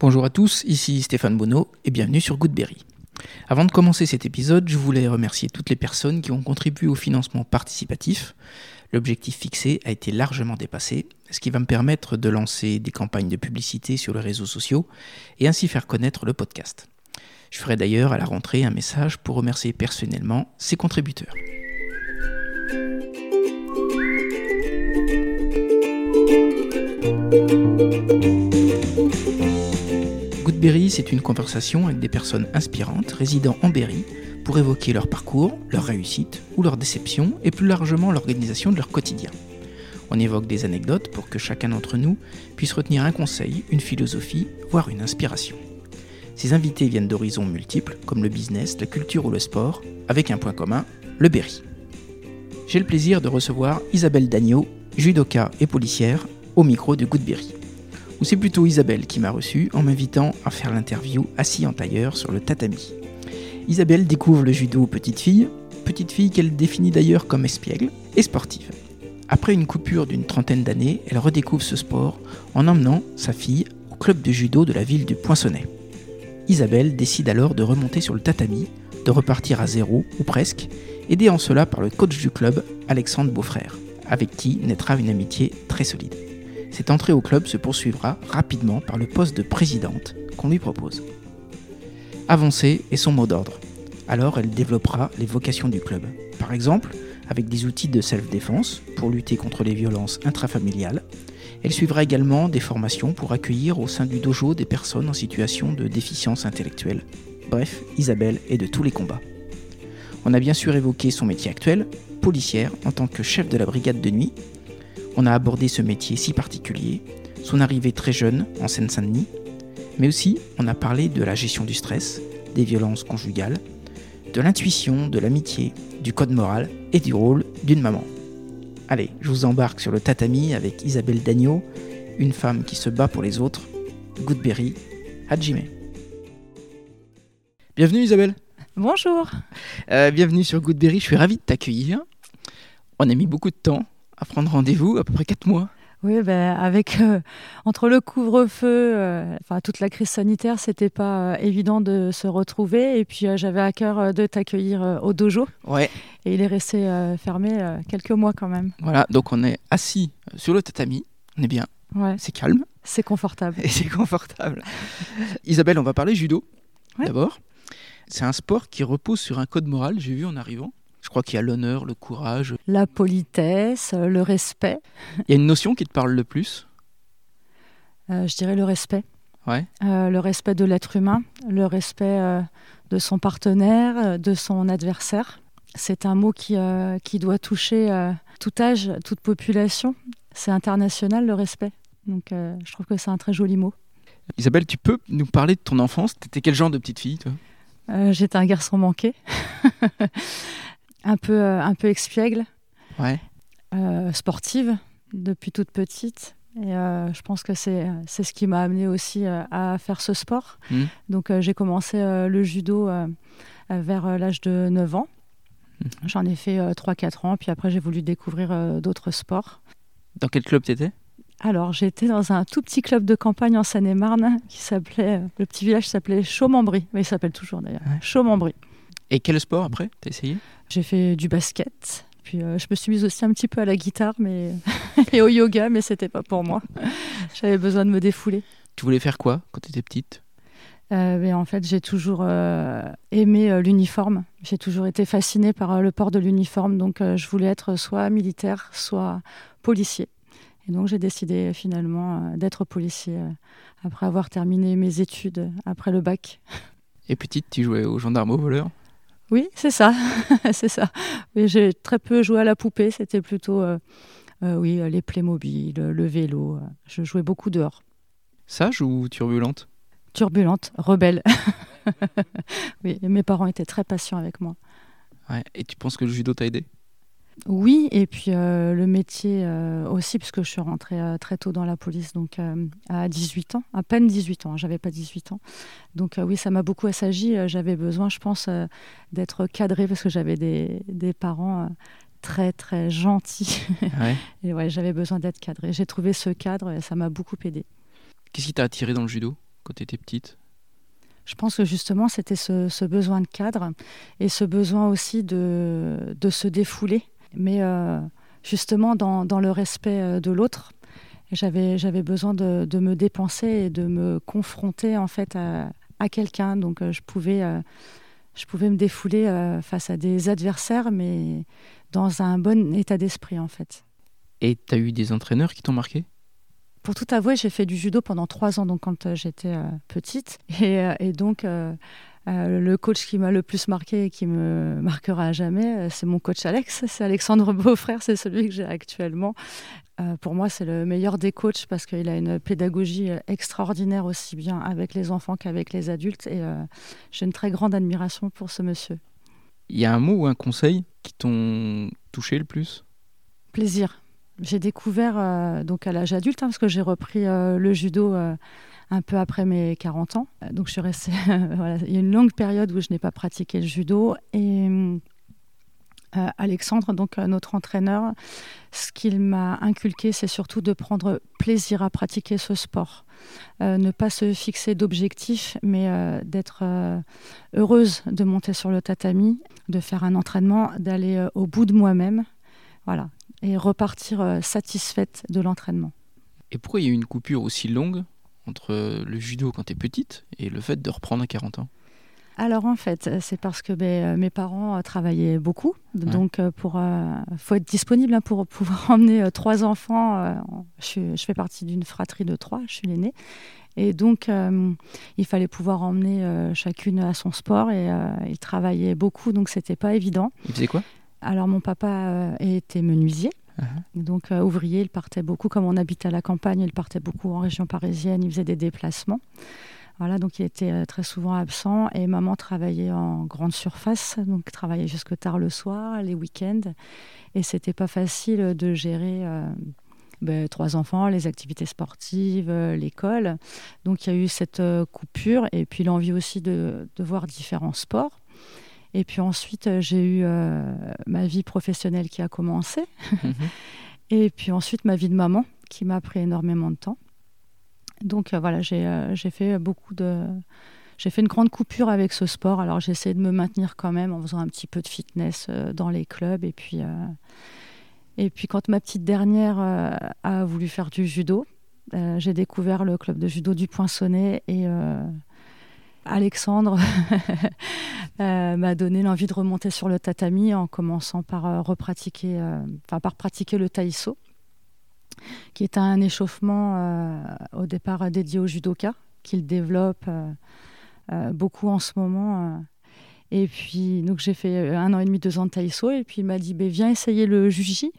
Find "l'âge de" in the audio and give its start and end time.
214.18-214.68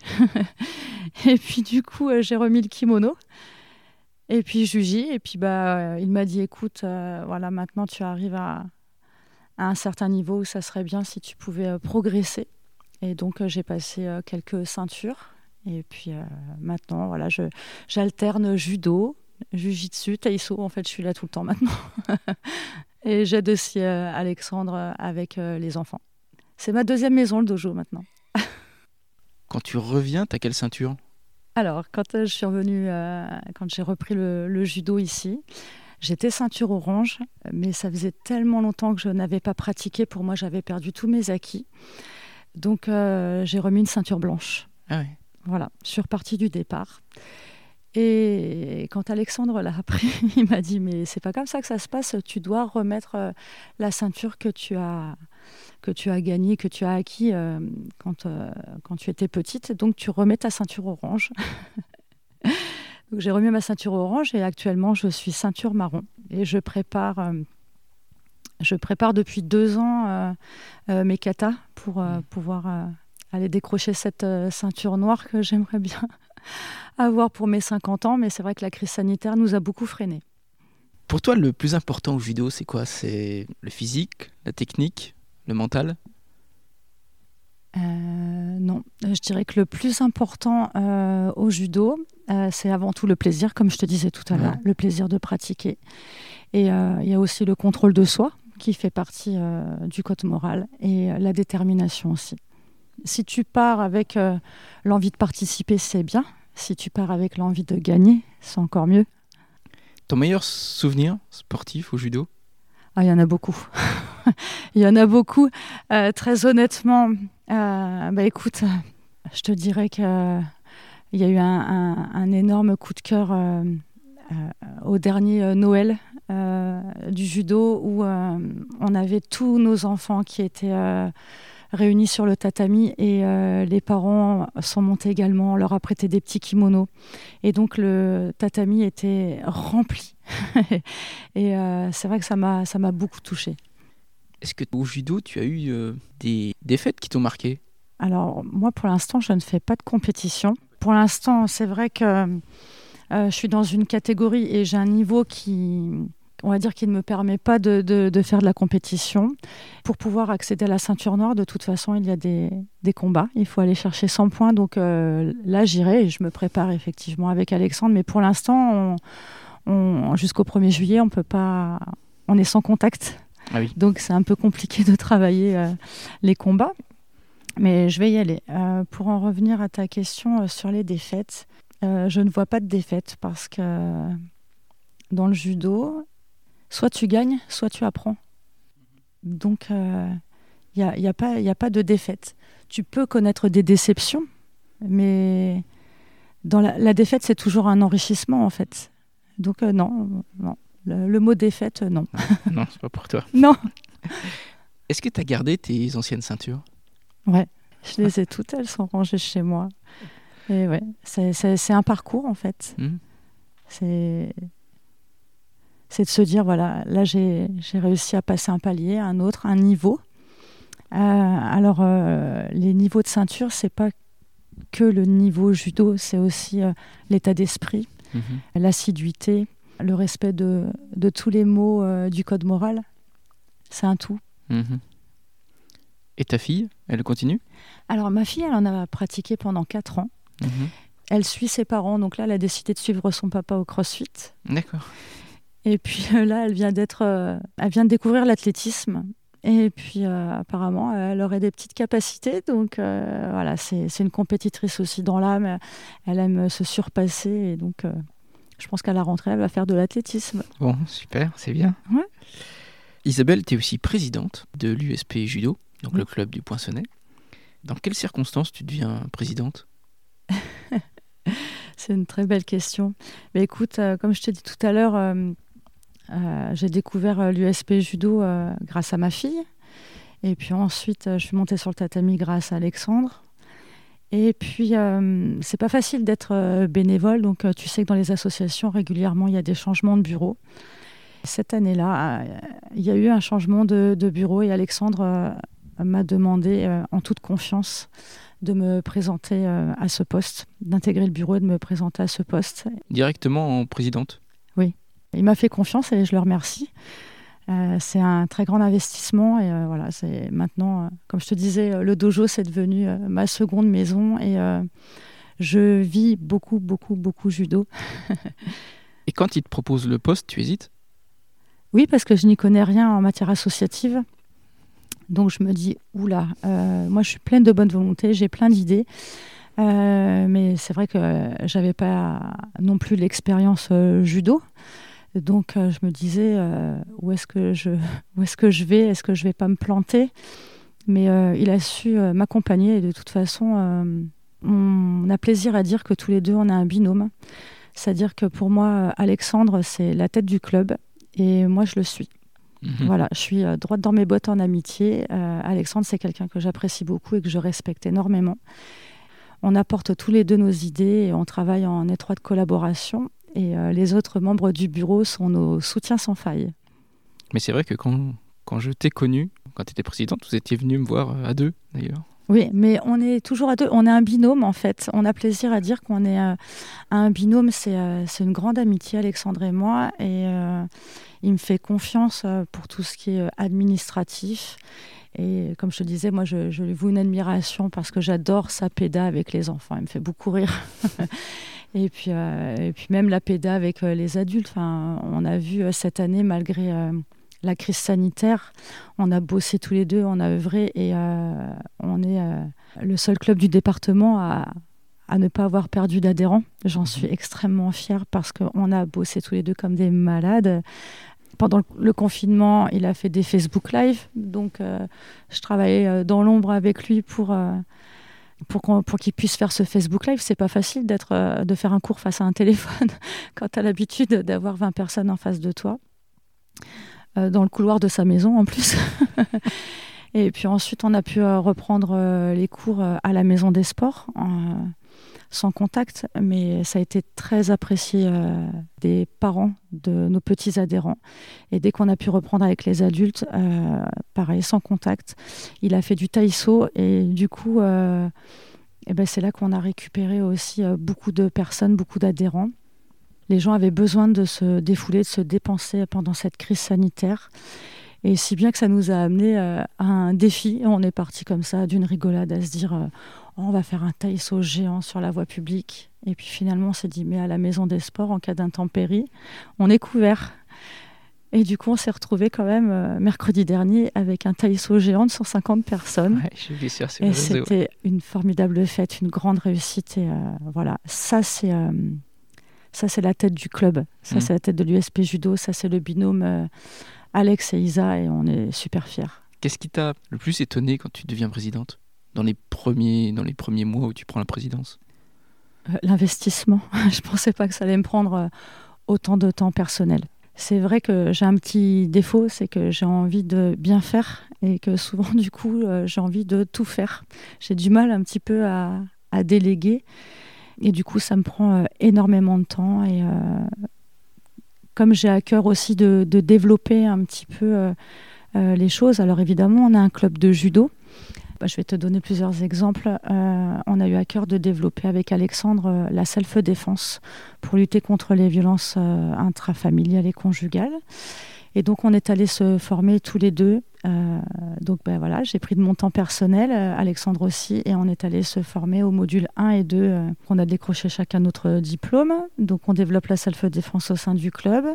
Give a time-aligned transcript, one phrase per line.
[1.25, 3.17] et puis, du coup, j'ai remis le kimono.
[4.29, 5.07] Et puis, juji.
[5.11, 8.65] Et puis, bah, il m'a dit, écoute, voilà, maintenant, tu arrives à,
[9.57, 12.47] un certain niveau où ça serait bien si tu pouvais progresser.
[13.01, 15.35] Et donc, j'ai passé quelques ceintures.
[15.67, 16.23] Et puis euh,
[16.59, 17.27] maintenant, voilà,
[17.87, 19.17] j'alterne judo,
[19.51, 20.59] jujitsu, taïso.
[20.59, 21.71] En fait, je suis là tout le temps maintenant.
[23.03, 26.01] et j'aide aussi euh, Alexandre avec euh, les enfants.
[26.57, 28.03] C'est ma deuxième maison, le dojo, maintenant.
[29.47, 30.95] quand tu reviens, tu as quelle ceinture?
[31.55, 32.87] Alors, quand je suis revenue,
[33.55, 35.41] quand j'ai repris le, judo ici,
[36.01, 37.19] J'étais ceinture orange,
[37.51, 40.05] mais ça faisait tellement longtemps que je n'avais pas pratiqué.
[40.05, 41.65] Pour moi, j'avais perdu tous mes acquis.
[42.53, 44.67] Donc, j'ai remis une ceinture blanche.
[44.89, 45.07] Ah oui.
[45.45, 47.01] Voilà, je suis repartie du départ.
[47.93, 51.79] Et quand Alexandre l'a appris, il m'a dit mais c'est pas comme ça que ça
[51.79, 52.15] se passe.
[52.25, 53.31] Tu dois remettre euh,
[53.79, 55.15] la ceinture que tu as
[55.81, 57.59] que tu as gagnée, que tu as acquis euh,
[57.97, 58.51] quand euh,
[58.83, 59.71] quand tu étais petite.
[59.71, 61.31] Donc tu remets ta ceinture orange.
[62.43, 67.31] donc j'ai remis ma ceinture orange et actuellement je suis ceinture marron et je prépare.
[68.61, 70.35] je prépare depuis deux ans
[70.87, 72.91] mes katas pour pouvoir
[73.35, 76.01] aller décrocher cette euh, ceinture noire que j'aimerais bien
[76.97, 79.85] avoir pour mes 50 ans, mais c'est vrai que la crise sanitaire nous a beaucoup
[79.85, 80.21] freinés.
[81.07, 82.85] Pour toi, le plus important au judo, c'est quoi?
[82.85, 85.13] C'est le physique, la technique,
[85.47, 85.95] le mental
[87.77, 91.97] euh, non, je dirais que le plus important euh, au judo,
[92.49, 95.17] c'est avant tout le plaisir, comme je te disais tout à l'heure, le plaisir de
[95.17, 95.77] pratiquer.
[96.53, 99.37] Et il y a aussi le contrôle de soi qui fait partie
[99.87, 102.37] du code moral et la détermination aussi.
[103.03, 104.37] Si tu pars avec euh,
[104.83, 106.23] l'envie de participer, c'est bien.
[106.53, 109.05] Si tu pars avec l'envie de gagner, c'est encore mieux.
[110.07, 112.27] Ton meilleur souvenir sportif au judo?
[112.95, 113.55] Ah, Il y en a beaucoup.
[114.75, 115.49] il y en a beaucoup.
[115.91, 117.09] Euh, très honnêtement,
[117.51, 118.63] euh, bah, écoute,
[119.33, 120.05] je te dirais qu'il
[121.13, 123.63] y a eu un, énorme coup de cœur euh,
[124.83, 130.73] au dernier Noël du judo où on avait tous nos enfants qui étaient
[131.71, 133.21] réunis sur le tatami et
[133.67, 136.87] les parents sont montés également, on leur a prêté des petits kimonos.
[137.43, 140.15] Et donc le tatami était rempli.
[141.35, 141.55] et
[141.91, 143.55] c'est vrai que ça m'a, beaucoup touché.
[144.45, 147.61] Est-ce que au judo, tu as eu euh, des défaites qui t'ont marqué?
[147.97, 150.53] Alors moi, pour l'instant, je ne fais pas de compétition.
[150.79, 152.39] Pour l'instant, c'est vrai que
[153.09, 155.89] je suis dans une catégorie et j'ai un niveau qui
[156.43, 159.29] on va dire qu'il ne me permet pas de, faire de la compétition.
[159.83, 162.51] Pour pouvoir accéder à la ceinture noire, de toute façon, il y a des,
[162.93, 163.29] combats.
[163.33, 164.53] Il faut aller chercher 100 points.
[164.53, 167.93] Donc euh, là, j'irai et je me prépare effectivement avec Alexandre.
[167.93, 168.95] Mais pour l'instant,
[170.13, 171.79] jusqu'au 1er juillet, on peut pas.
[172.27, 173.24] On est sans contact.
[173.53, 175.71] Ah donc c'est un peu compliqué de travailler euh,
[176.21, 176.73] les combats.
[177.57, 178.41] Mais je vais y aller.
[178.49, 181.47] Euh, pour en revenir à ta question sur les défaites,
[181.81, 184.09] je ne vois pas de défaites parce que
[185.11, 186.07] dans le judo,
[186.69, 188.17] soit tu gagnes, soit tu apprends.
[189.23, 190.09] Donc, il euh,
[190.75, 192.35] n'y a, y a, pas, a pas de défaite.
[192.69, 194.23] Tu peux connaître des déceptions,
[194.81, 195.63] mais
[196.43, 198.91] dans la, défaite, c'est toujours un enrichissement, en fait.
[199.37, 200.57] Donc, euh, non, non.
[200.85, 202.05] Le, mot défaite, euh, non.
[202.51, 203.25] non, c'est pas pour toi.
[203.33, 203.55] non.
[204.89, 206.63] Est-ce que tu as gardé tes anciennes ceintures?
[207.25, 207.47] Ouais,
[207.83, 209.69] je les ai toutes, elles sont rangées chez moi.
[210.49, 212.75] Et ouais, c'est un parcours, en fait.
[212.77, 212.97] Hmm.
[213.67, 214.31] C'est
[215.89, 219.55] c'est de se dire voilà, là j'ai réussi à passer un palier, un autre, un
[219.55, 219.99] niveau.
[220.93, 223.89] Euh, alors euh, les niveaux de ceinture, c'est pas
[224.71, 226.73] que le niveau judo, c'est aussi euh,
[227.09, 228.21] l'état d'esprit, mhm.
[228.55, 229.47] l'assiduité,
[229.79, 230.65] le respect de,
[230.95, 232.81] de, tous les mots du code moral.
[233.69, 234.19] C'est un tout.
[234.49, 234.79] Mhm.
[236.17, 237.41] Et ta fille, elle continue?
[237.89, 240.09] Alors ma fille, elle en a pratiqué pendant 4 ans.
[240.41, 240.69] Mhm.
[241.11, 244.05] Elle suit ses parents, donc là, elle a décidé de suivre son papa au crossfit.
[244.45, 244.87] D'accord.
[245.65, 249.03] Et puis euh, là, elle vient d'être, euh, elle vient de découvrir l'athlétisme.
[249.43, 252.41] Et puis euh, apparemment, elle aurait des petites capacités.
[252.47, 255.59] Donc voilà, c'est une compétitrice aussi dans l'âme.
[256.07, 257.29] Elle aime se surpasser.
[257.29, 257.83] Et donc,
[258.57, 260.43] je pense qu'à la rentrée, elle va faire de l'athlétisme.
[260.59, 261.75] Bon, super, c'est bien.
[261.91, 262.05] Ouais.
[263.05, 266.83] Isabelle, tu es aussi présidente de l'USP Judo, donc le club du Poinçonnet.
[267.63, 269.67] Dans quelles circonstances tu deviens présidente?
[271.77, 272.93] C'est une très belle question.
[273.33, 274.95] Mais écoute, comme je te dis tout à l'heure,
[276.11, 279.41] euh, j'ai découvert euh, l'USP judo euh, grâce à ma fille.
[280.23, 283.23] Et puis ensuite, je suis montée sur le tatami grâce à Alexandre.
[284.11, 284.73] Et puis,
[285.41, 287.21] c'est pas facile d'être bénévole.
[287.21, 290.37] Donc, tu sais que dans les associations, régulièrement, il y a des changements de bureau.
[291.23, 292.23] Cette année-là,
[292.75, 295.35] il y a eu un changement de, de bureau et Alexandre
[295.79, 297.89] m'a demandé, en toute confiance,
[298.41, 302.21] de me présenter à ce poste, d'intégrer le bureau et de me présenter à ce
[302.21, 302.67] poste.
[302.91, 304.21] Directement en présidente?
[304.55, 304.75] Oui.
[305.13, 306.69] Il m'a fait confiance et je le remercie.
[307.47, 311.35] Euh, c'est un très grand investissement et euh, voilà, c'est maintenant, euh, comme je te
[311.35, 314.35] disais, le dojo c'est devenu ma seconde maison et
[315.39, 317.67] je vis beaucoup, beaucoup, beaucoup judo.
[319.07, 320.71] et quand il te propose le poste, tu hésites?
[321.73, 324.01] Oui, parce que je n'y connais rien en matière associative.
[325.09, 328.87] Donc je me dis, oula, moi je suis pleine de bonne volonté, j'ai plein d'idées.
[329.57, 333.69] mais c'est vrai que j'avais pas non plus l'expérience
[334.01, 334.41] judo.
[335.21, 337.71] Donc euh, je me disais euh, où est-ce que je
[338.17, 338.87] où est-ce que je vais?
[338.87, 340.09] Est-ce que je vais pas me planter?
[340.87, 343.97] Mais euh, il a su m'accompagner et de toute façon
[344.43, 347.09] on a plaisir à dire que tous les deux on a un binôme.
[347.73, 350.75] C'est-à-dire que pour moi Alexandre c'est la tête du club
[351.15, 352.09] et moi je le suis.
[352.61, 352.85] Mhm.
[352.85, 355.09] Voilà, je suis droite dans mes bottes en amitié.
[355.09, 358.37] Alexandre c'est quelqu'un que j'apprécie beaucoup et que je respecte énormément.
[359.41, 363.71] On apporte tous les deux nos idées et on travaille en étroite collaboration et euh,
[363.73, 366.51] les autres membres du bureau sont nos soutiens sans faille.
[367.33, 368.13] Mais c'est vrai que quand,
[368.45, 371.33] quand je t'ai connu, quand tu étais présidente, vous étiez venu me voir euh, à
[371.33, 372.01] deux d'ailleurs.
[372.27, 373.67] Oui, mais on est toujours à deux.
[373.71, 374.89] On est un binôme en fait.
[374.93, 376.35] On a plaisir à dire qu'on est euh,
[376.89, 377.51] un binôme.
[377.51, 377.75] C'est
[378.19, 379.91] une grande amitié, Alexandre et moi.
[379.99, 380.25] Et
[381.21, 384.57] il me fait confiance pour tout ce qui est administratif.
[385.19, 388.49] Et comme je te disais, moi, je, je lui voue une admiration parce que j'adore
[388.49, 389.75] sa péda avec les enfants.
[389.75, 390.63] Il me fait beaucoup rire.
[391.75, 394.47] Et puis, euh, et puis même la PEDA avec euh, les adultes.
[394.49, 396.71] Enfin, on a vu euh, cette année, malgré
[397.43, 398.53] la crise sanitaire,
[398.97, 402.19] on a bossé tous les deux, on a œuvré et on est
[402.81, 404.47] le seul club du département à,
[405.17, 406.43] ne pas avoir perdu d'adhérents.
[406.63, 410.63] J'en suis extrêmement fière parce qu'on a bossé tous les deux comme des malades.
[411.37, 416.87] Pendant le confinement, il a fait des Facebook Live, donc je travaillais dans l'ombre avec
[416.87, 417.35] lui pour
[418.47, 421.79] pour, pour qu'il puisse faire ce Facebook Live, c'est pas facile euh, de faire un
[421.79, 422.89] cours face à un téléphone
[423.33, 425.79] quand tu l'habitude d'avoir 20 personnes en face de toi,
[427.17, 428.75] euh, dans le couloir de sa maison en plus.
[430.13, 434.07] Et puis ensuite, on a pu euh, reprendre les cours à la maison des sports
[435.35, 438.47] sans contact, mais ça a été très apprécié euh,
[438.81, 440.97] des parents de nos petits adhérents.
[441.51, 445.15] Et dès qu'on a pu reprendre avec les adultes, euh, pareil, sans contact,
[445.61, 448.07] il a fait du taïso et du coup, euh,
[448.87, 452.49] eh ben c'est là qu'on a récupéré aussi beaucoup de personnes, beaucoup d'adhérents.
[453.29, 457.29] Les gens avaient besoin de se défouler, de se dépenser pendant cette crise sanitaire.
[458.03, 460.61] Et si bien que ça nous a amené à un défi.
[460.63, 462.89] On est parti comme ça d'une rigolade à se dire
[463.37, 465.89] on va faire un taïso géant sur la voie publique.
[466.05, 469.05] Et puis finalement, on s'est dit, mais à la maison des sports, en cas d'intempérie,
[469.59, 470.33] on est couvert.
[471.31, 475.05] Et du coup, on s'est retrouvé quand même euh, mercredi dernier avec un taïso géant
[475.05, 476.23] de 150 personnes.
[477.01, 479.97] et c'était une formidable fête, une grande réussite.
[479.97, 480.13] Et euh,
[480.53, 481.71] voilà, ça c'est euh,
[482.71, 483.83] ça c'est la tête du club.
[484.01, 484.21] Ça mmh.
[484.21, 485.35] c'est la tête de l'USP Judo.
[485.35, 486.47] Ça c'est le binôme
[487.13, 489.03] Alex et Isa et on est super fiers.
[489.41, 491.79] Qu'est-ce qui t'a le plus étonné quand tu deviens présidente?
[492.15, 494.79] Dans les premiers, dans les premiers mois où tu prends la présidence
[495.69, 496.61] euh, L'investissement.
[496.89, 498.27] Je ne pensais pas que ça allait me prendre euh,
[498.87, 500.01] autant de temps personnel.
[500.37, 504.59] C'est vrai que j'ai un petit défaut, c'est que j'ai envie de bien faire et
[504.59, 507.05] que souvent, du coup, euh, j'ai envie de tout faire.
[507.39, 508.81] J'ai du mal un petit peu à,
[509.23, 509.85] déléguer
[510.59, 512.83] et du coup, ça me prend énormément de temps.
[512.83, 513.01] Et
[514.73, 517.73] comme j'ai à cœur aussi de, développer un petit peu
[518.33, 520.69] les choses, alors évidemment, on a un club de judo
[521.39, 522.87] bah, je vais te donner plusieurs exemples.
[522.87, 527.01] Euh, on a eu à cœur de développer avec Alexandre euh, la self-défense
[527.41, 530.73] pour lutter contre les violences euh, intrafamiliales et conjugales.
[531.55, 533.61] Et donc, on est allé se former tous les deux.
[533.85, 534.19] Euh,
[534.59, 538.03] donc, ben voilà, j'ai pris de mon temps personnel, euh, Alexandre aussi, et on est
[538.03, 539.77] allé se former au module 1 et 2.
[539.77, 542.13] Euh, on a décroché chacun notre diplôme.
[542.37, 544.65] Donc, on développe la self-défense au sein du club.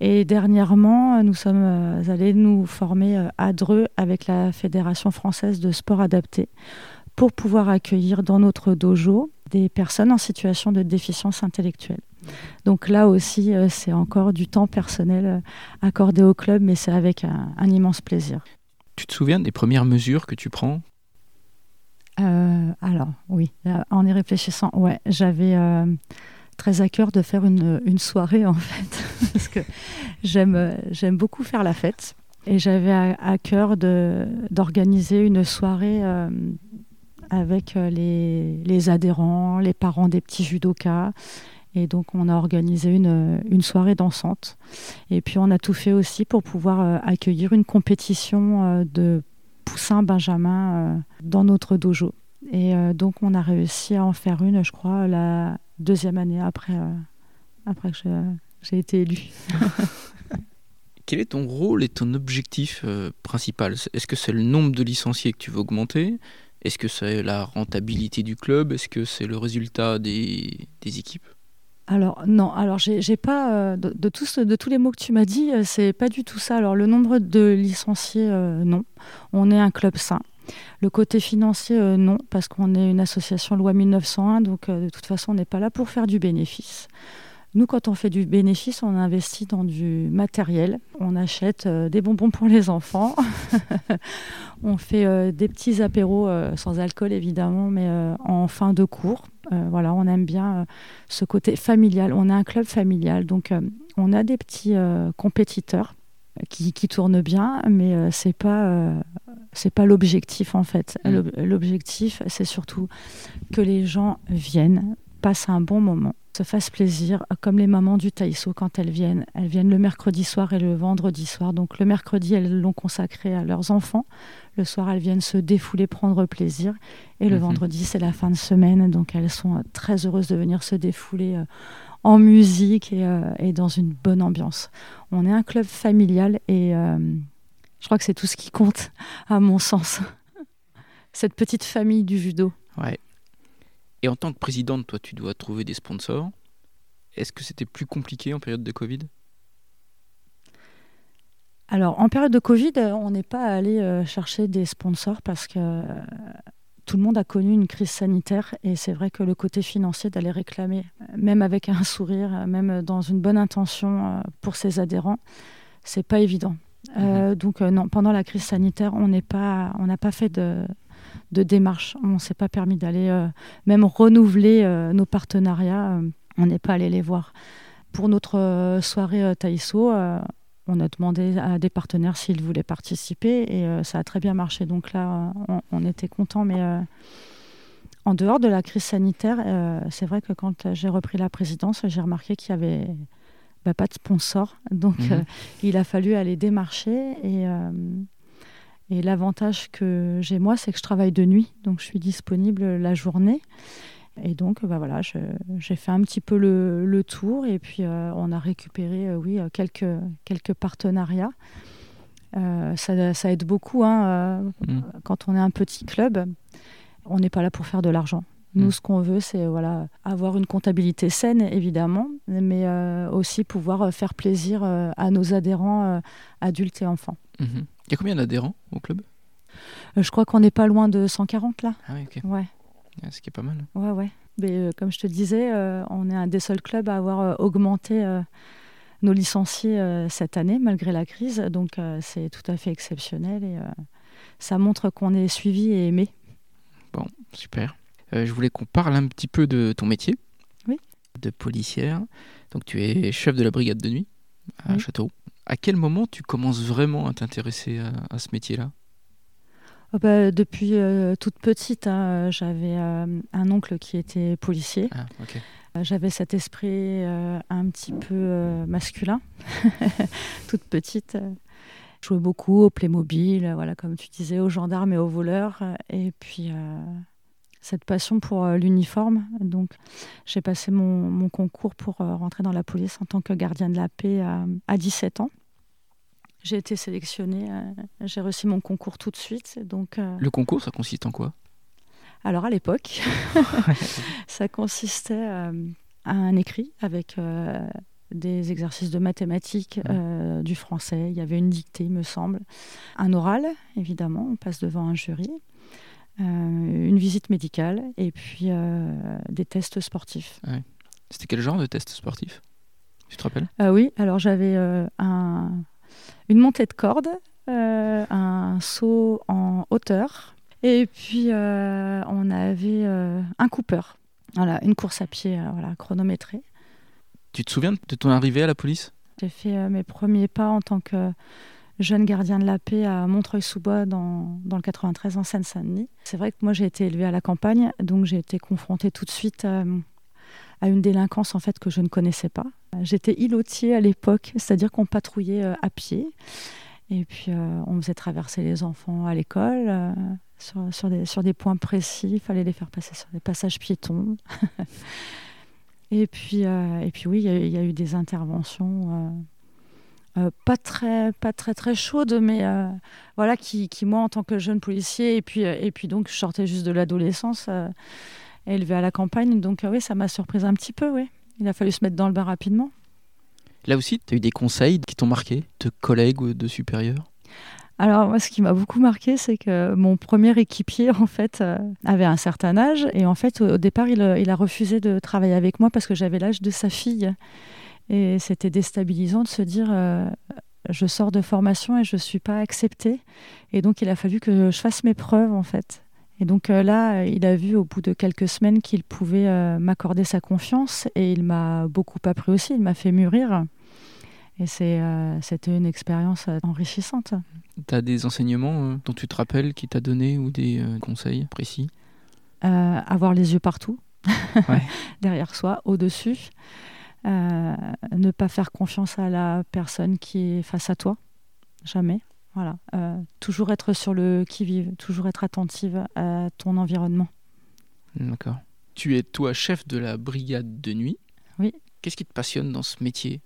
[0.00, 6.02] Et dernièrement, nous sommes allés nous former à Dreux avec la Fédération française de sport
[6.02, 6.48] adapté
[7.16, 12.00] pour pouvoir accueillir dans notre dojo des personnes en situation de déficience intellectuelle.
[12.64, 15.40] Donc là aussi, euh, c'est encore du temps personnel euh,
[15.82, 18.40] accordé au club, mais c'est avec un, immense plaisir.
[18.96, 20.82] Tu te souviens des premières mesures que tu prends?
[22.20, 23.52] Euh, Alors, oui,
[23.90, 25.56] en y réfléchissant, ouais, j'avais
[26.58, 29.60] très à cœur de faire une, une soirée, en fait, parce que
[30.22, 32.14] j'aime, j'aime beaucoup faire la fête.
[32.46, 36.02] Et j'avais à, cœur d'organiser une soirée
[37.30, 41.12] avec les, les, adhérents, les parents des petits judokas
[41.74, 44.58] et donc, on a organisé une, euh, une, soirée dansante.
[45.08, 49.22] Et puis, on a tout fait aussi pour pouvoir euh, accueillir une compétition euh, de
[49.64, 52.12] poussins Benjamin dans notre dojo.
[52.50, 56.76] Et donc, on a réussi à en faire une, je crois, la deuxième année après,
[57.66, 57.98] après que
[58.62, 59.28] j'ai été élue.
[61.06, 62.84] Quel est ton rôle et ton objectif
[63.22, 63.74] principal?
[63.92, 66.18] Est-ce que c'est le nombre de licenciés que tu veux augmenter?
[66.62, 68.72] Est-ce que c'est la rentabilité du club?
[68.72, 71.28] Est-ce que c'est le résultat des, des équipes?
[71.90, 75.24] Alors non, alors j'ai pas euh, de, tous, de tous les mots que tu m'as
[75.24, 76.56] dit, euh, c'est pas du tout ça.
[76.56, 78.84] Alors le nombre de licenciés, euh, non.
[79.32, 80.20] On est un club sain.
[80.82, 85.32] Le côté financier, non, parce qu'on est une association loi 1901, donc de toute façon,
[85.32, 86.88] on n'est pas là pour faire du bénéfice.
[87.54, 90.78] Nous, quand on fait du bénéfice, on investit dans du matériel.
[91.00, 93.16] On achète des bonbons pour les enfants.
[94.62, 97.88] on fait des petits apéros sans alcool, évidemment, mais
[98.20, 99.24] en fin de cours.
[99.52, 100.64] Euh, voilà, on aime bien euh,
[101.08, 102.12] ce côté familial.
[102.12, 103.60] On a un club familial, donc euh,
[103.96, 104.74] on a des petits
[105.16, 105.94] compétiteurs
[106.48, 108.94] qui, tournent bien, mais c'est pas
[109.52, 110.98] c'est pas l'objectif en fait.
[111.04, 111.42] Mm.
[111.44, 112.88] L'objectif, c'est surtout
[113.52, 118.12] que les gens viennent, passent un bon moment se fassent plaisir, comme les mamans du
[118.12, 119.26] Taïso quand elles viennent.
[119.34, 121.52] Elles viennent le mercredi soir et le vendredi soir.
[121.52, 124.06] Donc le mercredi, elles l'ont consacré à leurs enfants.
[124.56, 126.74] Le soir, elles viennent se défouler, prendre plaisir.
[127.18, 127.42] Et le mhm.
[127.42, 128.90] vendredi, c'est la fin de semaine.
[128.90, 131.44] Donc elles sont euh, très heureuses de venir se défouler euh,
[132.04, 134.70] en musique euh, et, dans une bonne ambiance.
[135.10, 138.92] On est un club familial et je crois que c'est tout ce qui compte,
[139.26, 140.00] à mon sens.
[141.12, 142.52] Cette petite famille du judo.
[142.78, 143.00] Ouais.
[144.02, 146.30] Et en tant que présidente, toi, tu dois trouver des sponsors.
[147.16, 149.00] Est-ce que c'était plus compliqué en période de Covid?
[151.68, 155.82] Alors, en période de Covid, on n'est pas allé euh, chercher des sponsors parce que
[156.84, 160.10] tout le monde a connu une crise sanitaire et c'est vrai que le côté financier
[160.10, 160.84] d'aller réclamer,
[161.16, 165.18] même avec un sourire, même dans une bonne intention pour ses adhérents,
[165.84, 166.56] c'est pas évident.
[166.96, 167.34] Mhm.
[167.34, 170.66] donc non, pendant la crise sanitaire, on n'est pas, on n'a pas fait de,
[171.32, 171.96] de démarche.
[172.02, 173.28] On ne s'est pas permis d'aller
[173.66, 176.00] même renouveler nos partenariats.
[176.38, 177.32] on n'est pas allé les voir.
[177.92, 179.92] Pour notre soirée Taïso,
[180.70, 184.34] on a demandé à des partenaires s'ils voulaient participer et euh, ça a très bien
[184.34, 184.66] marché.
[184.66, 185.32] Donc là,
[185.72, 186.80] on, était content, mais euh,
[188.04, 191.82] en dehors de la crise sanitaire, euh, c'est vrai que quand j'ai repris la présidence,
[191.84, 192.86] j'ai remarqué qu'il n'y avait
[193.64, 194.58] bah, pas de sponsor.
[194.70, 195.24] Donc mhm.
[195.62, 197.46] il a fallu aller démarcher et,
[198.90, 202.76] et l'avantage que j'ai moi, c'est que je travaille de nuit, donc je suis disponible
[202.76, 203.40] la journée.
[204.22, 208.32] Et donc, bah voilà, j'ai fait un petit peu le, tour et puis euh, on
[208.32, 209.86] a récupéré, euh, oui, euh, quelques,
[210.24, 211.30] quelques partenariats.
[212.32, 214.80] Ça, ça, aide beaucoup hein, mm.
[215.02, 216.26] quand on est un petit club.
[217.04, 218.22] On n'est pas là pour faire de l'argent.
[218.54, 218.72] Nous, mm.
[218.72, 222.68] ce qu'on veut, c'est voilà, avoir une comptabilité saine, évidemment, mais
[223.08, 226.00] aussi pouvoir faire plaisir à nos adhérents
[226.40, 227.16] adultes et enfants.
[227.40, 227.64] Mm-hmm.
[227.90, 229.02] Il y a combien d'adhérents au club
[229.96, 231.74] Je crois qu'on n'est pas loin de 140 là.
[231.88, 232.20] Ah oui, ok.
[232.22, 232.46] Ouais.
[233.10, 233.66] Ce qui est pas mal.
[233.74, 234.10] Ouais, ouais.
[234.38, 237.20] Mais euh, comme je te disais, euh, on est un des seuls clubs à avoir
[237.20, 238.06] euh, augmenté
[239.02, 241.40] nos licenciés cette année, malgré la crise.
[241.50, 243.58] Donc c'est tout à fait exceptionnel et
[244.38, 246.10] ça montre qu'on est suivi et aimé.
[246.92, 247.76] Bon, super.
[248.12, 250.14] je voulais qu'on parle un petit peu de ton métier.
[250.68, 250.78] Oui.
[251.20, 252.02] De policière.
[252.52, 254.06] Donc tu es chef de la brigade de nuit
[254.64, 255.10] à Châteauroux.
[255.50, 258.70] À quel moment tu commences vraiment à t'intéresser à ce métier-là?
[259.92, 264.88] Oh, bah, depuis euh, toute petite, hein, j'avais euh, un oncle qui était policier.
[264.92, 265.06] Ah,
[265.76, 269.20] euh, j'avais cet esprit un petit peu masculin,
[270.48, 271.18] toute petite.
[272.00, 275.64] Je jouais beaucoup au Playmobil, voilà, comme tu disais, aux gendarmes et aux voleurs.
[275.90, 276.52] Et puis,
[277.60, 279.26] cette passion pour l'uniforme.
[279.40, 279.72] Donc,
[280.26, 283.76] j'ai passé mon, mon, concours pour rentrer dans la police en tant que gardien de
[283.76, 285.30] la paix à 17 ans.
[286.42, 287.62] J'ai été sélectionnée, euh,
[288.00, 289.58] j'ai reçu mon concours tout de suite.
[289.62, 291.34] Donc, euh, Le concours, ça consiste en quoi?
[292.24, 293.02] Alors à l'époque,
[294.26, 295.68] ça consistait euh,
[296.04, 297.16] à un écrit avec
[298.10, 299.80] des exercices de mathématiques,
[300.42, 302.40] du français, il y avait une dictée, il me semble,
[302.96, 305.30] un oral, évidemment, on passe devant un jury,
[306.18, 308.48] une visite médicale et puis
[309.28, 310.40] des tests sportifs.
[311.10, 312.42] C'était quel genre de test sportif
[313.08, 313.48] Tu te rappelles?
[313.60, 314.56] Oui, alors j'avais
[314.98, 315.62] un
[316.30, 317.08] une montée de corde,
[317.48, 323.80] euh, un saut en hauteur, et puis euh, on avait euh, un Cooper.
[324.36, 326.42] Voilà, une course à pied voilà, chronométrée.
[327.32, 328.92] Tu te souviens de ton arrivée à la police?
[329.20, 331.10] J'ai fait mes premiers pas en tant que
[331.80, 335.88] jeune gardien de la paix à Montreuil-sous-Bois dans, dans, le 93 en Seine-Saint-Denis.
[336.04, 339.04] C'est vrai que moi j'ai été élevée à la campagne, donc j'ai été confrontée tout
[339.04, 339.44] de suite
[340.60, 342.46] à une délinquance en fait que je ne connaissais pas.
[342.82, 346.08] J'étais îlotier à l'époque, c'est-à-dire qu'on patrouillait euh, à pied
[346.90, 349.92] et puis euh, on faisait traverser les enfants à l'école euh,
[350.70, 354.16] sur, des, points précis, il fallait les faire passer sur des passages piétons.
[355.90, 359.24] et, puis, et puis oui, il y, a eu des interventions
[360.44, 362.42] pas très pas très très chaudes mais
[363.16, 366.14] voilà qui, qui, moi en tant que jeune policier et puis et puis donc je
[366.14, 367.48] sortais juste de l'adolescence
[368.46, 369.40] élevé à la campagne.
[369.40, 371.08] Donc euh, oui, ça m'a surprise un petit peu, oui.
[371.40, 372.70] Il a fallu se mettre dans le bain rapidement.
[373.66, 377.04] Là aussi, tu as eu des conseils qui t'ont marqué, de collègues ou de supérieurs?
[377.78, 381.56] Alors moi, ce qui m'a beaucoup marqué, c'est que mon premier équipier, en fait, euh,
[381.84, 382.86] avait un certain âge.
[382.92, 386.18] Et en fait, au, départ, il, a refusé de travailler avec moi parce que j'avais
[386.18, 387.14] l'âge de sa fille.
[387.88, 390.08] Et c'était déstabilisant de se dire, euh,
[390.68, 393.00] je sors de formation et je ne suis pas acceptée.
[393.52, 395.82] Et donc, il a fallu que je fasse mes preuves, en fait.
[396.20, 399.58] Et donc euh, là, il a vu au bout de quelques semaines qu'il pouvait euh,
[399.58, 403.44] m'accorder sa confiance et il m'a beaucoup appris aussi, il m'a fait mûrir.
[404.38, 407.14] Et euh, c'était une expérience enrichissante.
[407.66, 411.68] Tu as des enseignements dont tu te rappelles qui t'a donné ou des conseils précis?
[412.40, 413.78] Avoir les yeux partout,
[415.02, 416.30] derrière soi, au-dessus.
[417.04, 420.96] ne pas faire confiance à la personne qui est face à toi,
[421.64, 422.00] jamais.
[422.34, 427.08] Voilà, euh, toujours être sur le qui-vive, toujours être attentive à ton environnement.
[427.96, 428.36] D'accord.
[428.74, 430.98] Tu es toi chef de la brigade de nuit.
[431.38, 431.52] Oui.
[431.82, 433.20] Qu'est-ce qui te passionne dans ce métier,